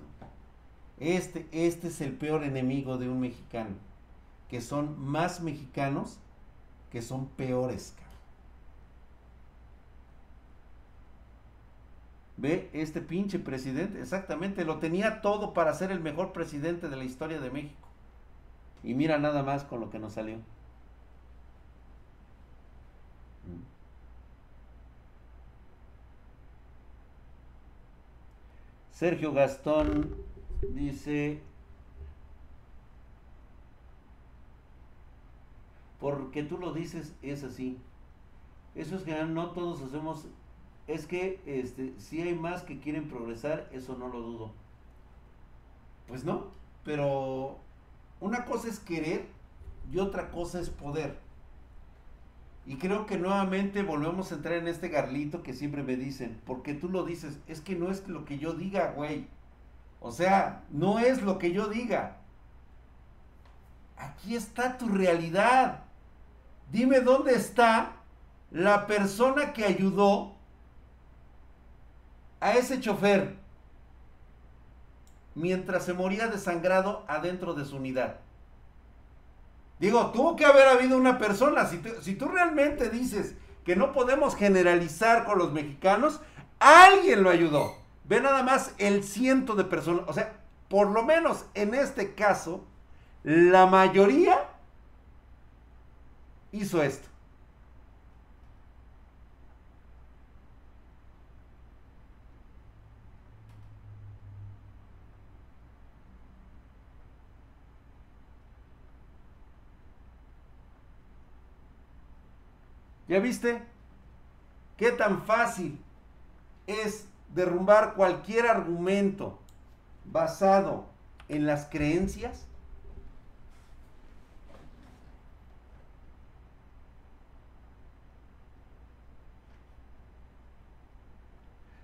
[1.00, 3.78] Este, este es el peor enemigo de un mexicano,
[4.50, 6.20] que son más mexicanos
[6.92, 7.96] que son peores.
[12.36, 17.06] Ve, este pinche presidente, exactamente, lo tenía todo para ser el mejor presidente de la
[17.06, 17.88] historia de México.
[18.84, 20.40] Y mira nada más con lo que nos salió.
[29.04, 30.16] Sergio Gastón
[30.70, 31.42] dice,
[36.00, 37.78] porque tú lo dices, es así.
[38.76, 40.28] Eso es que no todos hacemos,
[40.88, 44.52] es que este, si hay más que quieren progresar, eso no lo dudo.
[46.08, 46.46] Pues no,
[46.86, 47.58] pero
[48.22, 49.26] una cosa es querer
[49.92, 51.20] y otra cosa es poder.
[52.66, 56.74] Y creo que nuevamente volvemos a entrar en este garlito que siempre me dicen, porque
[56.74, 59.28] tú lo dices, es que no es lo que yo diga, güey.
[60.00, 62.18] O sea, no es lo que yo diga.
[63.98, 65.84] Aquí está tu realidad.
[66.72, 67.94] Dime dónde está
[68.52, 70.34] la persona que ayudó
[72.40, 73.38] a ese chofer
[75.36, 78.23] mientras se moría desangrado adentro de su unidad.
[79.80, 81.66] Digo, tuvo que haber habido una persona.
[81.66, 83.36] Si tú, realmente dices
[83.66, 86.22] que no podemos generalizar con los mexicanos,
[86.60, 87.76] alguien lo ayudó.
[88.06, 90.06] Ve nada más el ciento de personas.
[90.08, 90.34] O sea,
[90.70, 92.66] por lo menos en este caso,
[93.24, 94.50] la mayoría
[96.52, 97.08] hizo esto.
[113.14, 113.62] ¿Ya viste?
[114.76, 115.80] ¿Qué tan fácil
[116.66, 119.38] es derrumbar cualquier argumento
[120.04, 120.88] basado
[121.30, 122.48] en las creencias?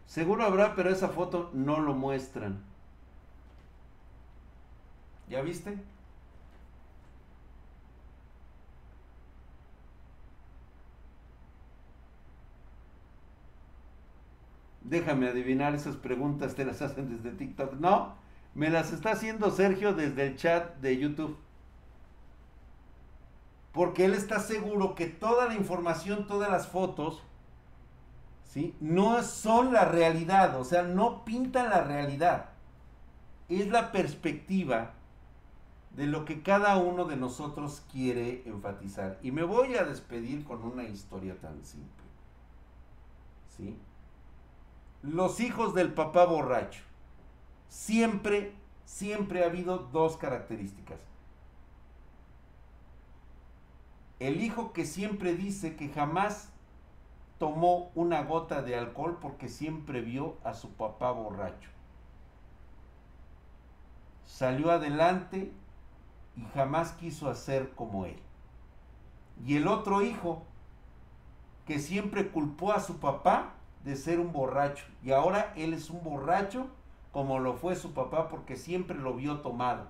[0.08, 2.60] Seguro habrá, pero esa foto no lo muestran.
[5.30, 5.78] ¿Ya viste?
[14.90, 17.74] Déjame adivinar, esas preguntas te las hacen desde TikTok.
[17.76, 18.16] No,
[18.56, 21.38] me las está haciendo Sergio desde el chat de YouTube.
[23.72, 27.22] Porque él está seguro que toda la información, todas las fotos,
[28.46, 28.76] ¿sí?
[28.80, 32.50] No son la realidad, o sea, no pintan la realidad.
[33.48, 34.94] Es la perspectiva
[35.96, 39.20] de lo que cada uno de nosotros quiere enfatizar.
[39.22, 42.06] Y me voy a despedir con una historia tan simple.
[43.56, 43.78] ¿Sí?
[45.02, 46.82] Los hijos del papá borracho.
[47.68, 48.54] Siempre,
[48.86, 51.00] siempre ha habido dos características.
[54.20, 56.50] El hijo que siempre dice que jamás
[57.38, 61.70] tomó una gota de alcohol porque siempre vio a su papá borracho.
[64.26, 65.54] Salió adelante
[66.36, 68.20] y jamás quiso hacer como él.
[69.46, 70.44] Y el otro hijo,
[71.66, 73.54] que siempre culpó a su papá
[73.84, 74.86] de ser un borracho.
[75.04, 76.68] Y ahora él es un borracho
[77.12, 79.88] como lo fue su papá porque siempre lo vio tomado.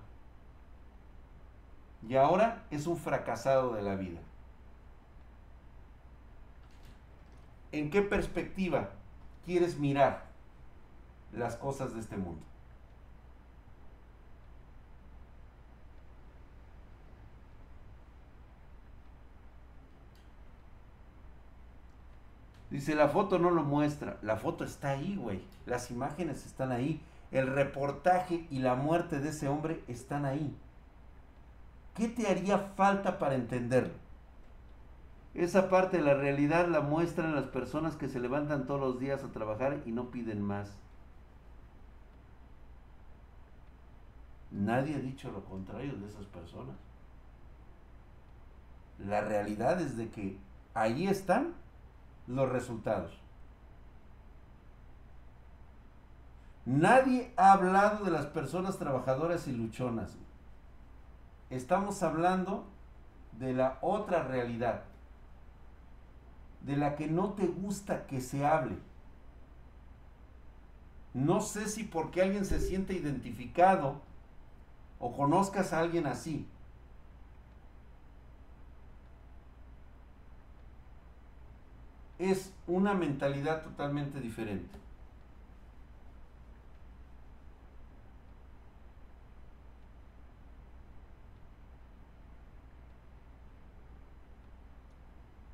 [2.08, 4.20] Y ahora es un fracasado de la vida.
[7.72, 8.90] ¿En qué perspectiva
[9.44, 10.24] quieres mirar
[11.32, 12.49] las cosas de este mundo?
[22.70, 24.18] Dice, la foto no lo muestra.
[24.22, 25.42] La foto está ahí, güey.
[25.66, 27.02] Las imágenes están ahí.
[27.32, 30.56] El reportaje y la muerte de ese hombre están ahí.
[31.94, 33.94] ¿Qué te haría falta para entenderlo?
[35.34, 39.22] Esa parte de la realidad la muestran las personas que se levantan todos los días
[39.22, 40.72] a trabajar y no piden más.
[44.50, 46.76] Nadie ha dicho lo contrario de esas personas.
[48.98, 50.36] La realidad es de que
[50.74, 51.54] ahí están
[52.30, 53.18] los resultados.
[56.64, 60.16] Nadie ha hablado de las personas trabajadoras y luchonas.
[61.48, 62.64] Estamos hablando
[63.32, 64.84] de la otra realidad,
[66.60, 68.78] de la que no te gusta que se hable.
[71.12, 74.00] No sé si porque alguien se siente identificado
[75.00, 76.46] o conozcas a alguien así.
[82.20, 84.78] Es una mentalidad totalmente diferente.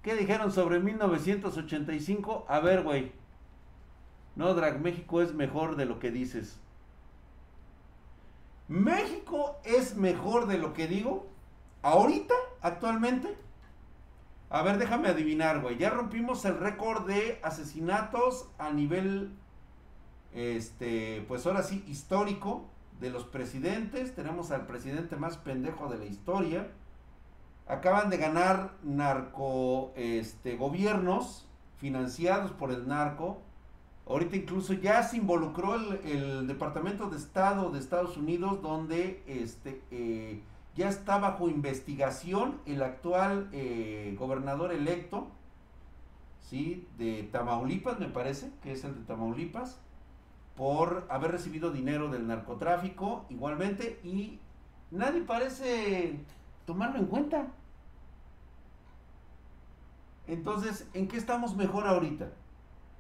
[0.03, 2.47] ¿Qué dijeron sobre 1985?
[2.49, 3.13] A ver, güey.
[4.35, 6.61] No, Drag, México es mejor de lo que dices.
[8.69, 11.27] ¿México es mejor de lo que digo?
[11.83, 12.35] ¿Ahorita?
[12.61, 13.37] ¿Actualmente?
[14.49, 15.77] A ver, déjame adivinar, güey.
[15.77, 19.33] Ya rompimos el récord de asesinatos a nivel,
[20.33, 22.69] este, pues ahora sí, histórico
[23.01, 24.15] de los presidentes.
[24.15, 26.69] Tenemos al presidente más pendejo de la historia.
[27.67, 31.49] Acaban de ganar narco, este, gobiernos
[31.79, 33.43] financiados por el narco.
[34.09, 39.83] Ahorita incluso ya se involucró el, el Departamento de Estado de Estados Unidos, donde este,
[39.91, 40.41] eh,
[40.77, 45.29] ya está bajo investigación el actual eh, gobernador electo,
[46.43, 46.87] ¿sí?
[46.99, 49.81] De Tamaulipas, me parece, que es el de Tamaulipas,
[50.55, 54.39] por haber recibido dinero del narcotráfico igualmente y
[54.91, 56.21] nadie parece
[56.67, 57.47] tomarlo en cuenta.
[60.27, 62.29] Entonces, ¿en qué estamos mejor ahorita?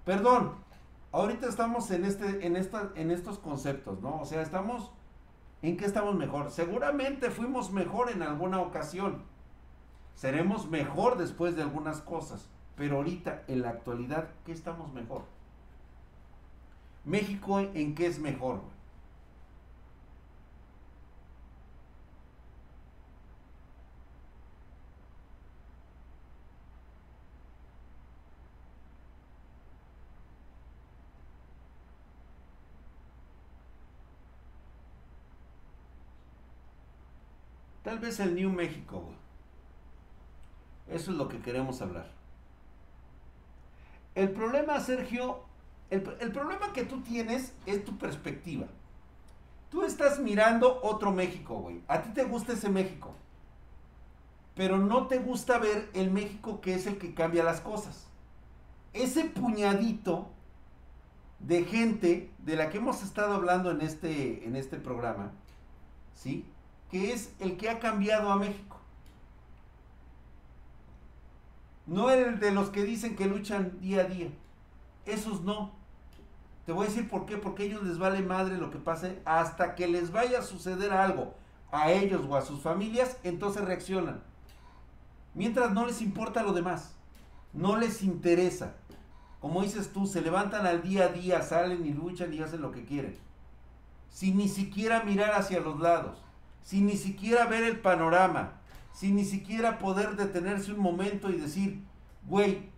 [0.05, 0.55] Perdón,
[1.13, 4.21] ahorita estamos en, este, en, esta, en estos conceptos, ¿no?
[4.21, 4.93] O sea, estamos
[5.63, 6.51] ¿En qué estamos mejor?
[6.51, 9.23] Seguramente fuimos mejor en alguna ocasión.
[10.15, 12.49] Seremos mejor después de algunas cosas.
[12.77, 15.23] Pero ahorita, en la actualidad, ¿qué estamos mejor?
[17.05, 18.61] México, ¿en qué es mejor?
[37.87, 39.05] Tal vez el New México,
[40.89, 42.11] Eso es lo que queremos hablar.
[44.17, 45.45] El problema, Sergio,
[45.91, 48.67] el, el, problema que tú tienes es tu perspectiva.
[49.71, 51.81] Tú estás mirando otro México, güey.
[51.87, 53.15] A ti te gusta ese México.
[54.57, 58.09] Pero no te gusta ver el México que es el que cambia las cosas.
[58.95, 60.29] Ese puñadito
[61.39, 65.31] de gente de la que hemos estado hablando en este, en este programa,
[66.17, 66.45] ¿sí?
[66.97, 68.79] Que es el que ha cambiado a México.
[71.87, 74.29] No el de los que dicen que luchan día a día.
[75.05, 75.73] Esos no.
[76.65, 77.37] Te voy a decir por qué.
[77.37, 80.91] Porque a ellos les vale madre lo que pase hasta que les vaya a suceder
[80.91, 81.35] algo
[81.71, 84.23] a ellos o a sus familias, entonces reaccionan.
[85.35, 86.95] Mientras no les importa lo demás.
[87.53, 88.75] No les interesa.
[89.41, 92.73] Como dices tú, se levantan al día a día, salen y luchan y hacen lo
[92.73, 93.19] que quieren.
[94.11, 96.26] Sin ni siquiera mirar hacia los lados
[96.67, 98.55] sin ni siquiera ver el panorama,
[98.93, 101.85] sin ni siquiera poder detenerse un momento y decir,
[102.25, 102.71] güey,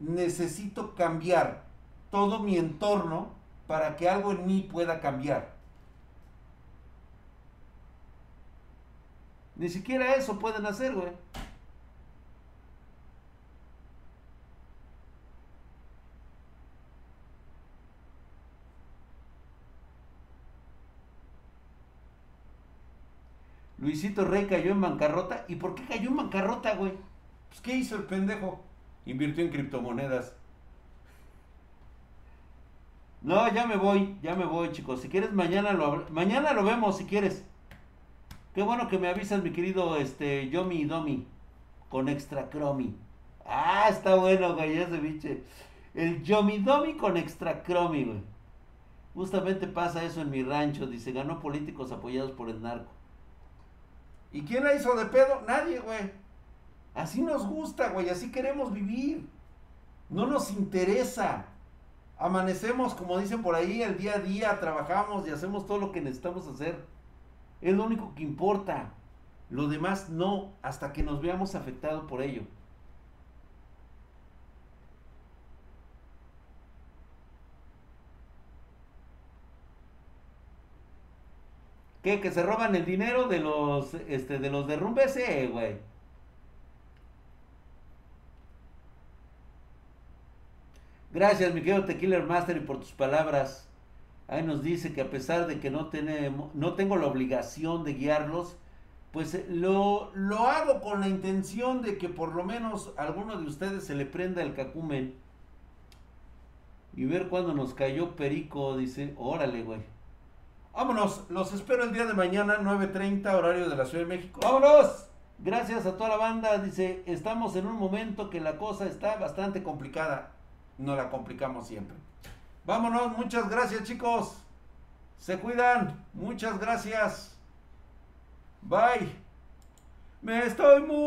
[0.00, 1.62] necesito cambiar
[2.10, 3.32] todo mi entorno
[3.68, 5.54] para que algo en mí pueda cambiar.
[9.54, 11.12] Ni siquiera eso pueden hacer, güey.
[23.80, 25.44] Luisito Rey cayó en bancarrota.
[25.48, 26.92] ¿Y por qué cayó en bancarrota, güey?
[27.48, 28.60] Pues, ¿qué hizo el pendejo?
[29.06, 30.36] Invirtió en criptomonedas.
[33.22, 35.00] No, ya me voy, ya me voy, chicos.
[35.00, 37.44] Si quieres, mañana lo, mañana lo vemos, si quieres.
[38.54, 41.26] Qué bueno que me avisas, mi querido este, Yomi Domi.
[41.88, 42.94] Con extra cromi.
[43.44, 45.42] Ah, está bueno, güey, ese biche.
[45.94, 48.22] El Yomi Domi con extra cromi, güey.
[49.14, 50.86] Justamente pasa eso en mi rancho.
[50.86, 52.99] Dice, ganó políticos apoyados por el narco.
[54.32, 55.42] ¿Y quién la hizo de pedo?
[55.46, 56.12] Nadie, güey.
[56.94, 58.08] Así nos gusta, güey.
[58.08, 59.28] Así queremos vivir.
[60.08, 61.46] No nos interesa.
[62.18, 66.00] Amanecemos, como dicen por ahí, el día a día, trabajamos y hacemos todo lo que
[66.00, 66.84] necesitamos hacer.
[67.60, 68.92] Es lo único que importa.
[69.48, 72.42] Lo demás no, hasta que nos veamos afectados por ello.
[82.02, 82.20] ¿Qué?
[82.20, 85.16] ¿Que se roban el dinero de los, este, de los derrumbes?
[85.16, 85.76] Eh, güey.
[91.12, 93.68] Gracias, mi querido Tequila Master, por tus palabras.
[94.28, 97.94] Ahí nos dice que a pesar de que no, tenemos, no tengo la obligación de
[97.94, 98.56] guiarlos,
[99.12, 103.36] pues eh, lo, lo hago con la intención de que por lo menos a alguno
[103.38, 105.14] de ustedes se le prenda el cacumen.
[106.94, 109.80] Y ver cuándo nos cayó Perico, dice, órale, güey.
[110.80, 114.40] Vámonos, los espero el día de mañana, 9.30, horario de la Ciudad de México.
[114.42, 115.08] ¡Vámonos!
[115.38, 119.62] Gracias a toda la banda, dice, estamos en un momento que la cosa está bastante
[119.62, 120.30] complicada
[120.78, 121.98] no la complicamos siempre.
[122.64, 124.38] Vámonos, muchas gracias chicos.
[125.18, 127.36] Se cuidan, muchas gracias.
[128.62, 129.14] Bye.
[130.22, 131.00] Me estoy muy...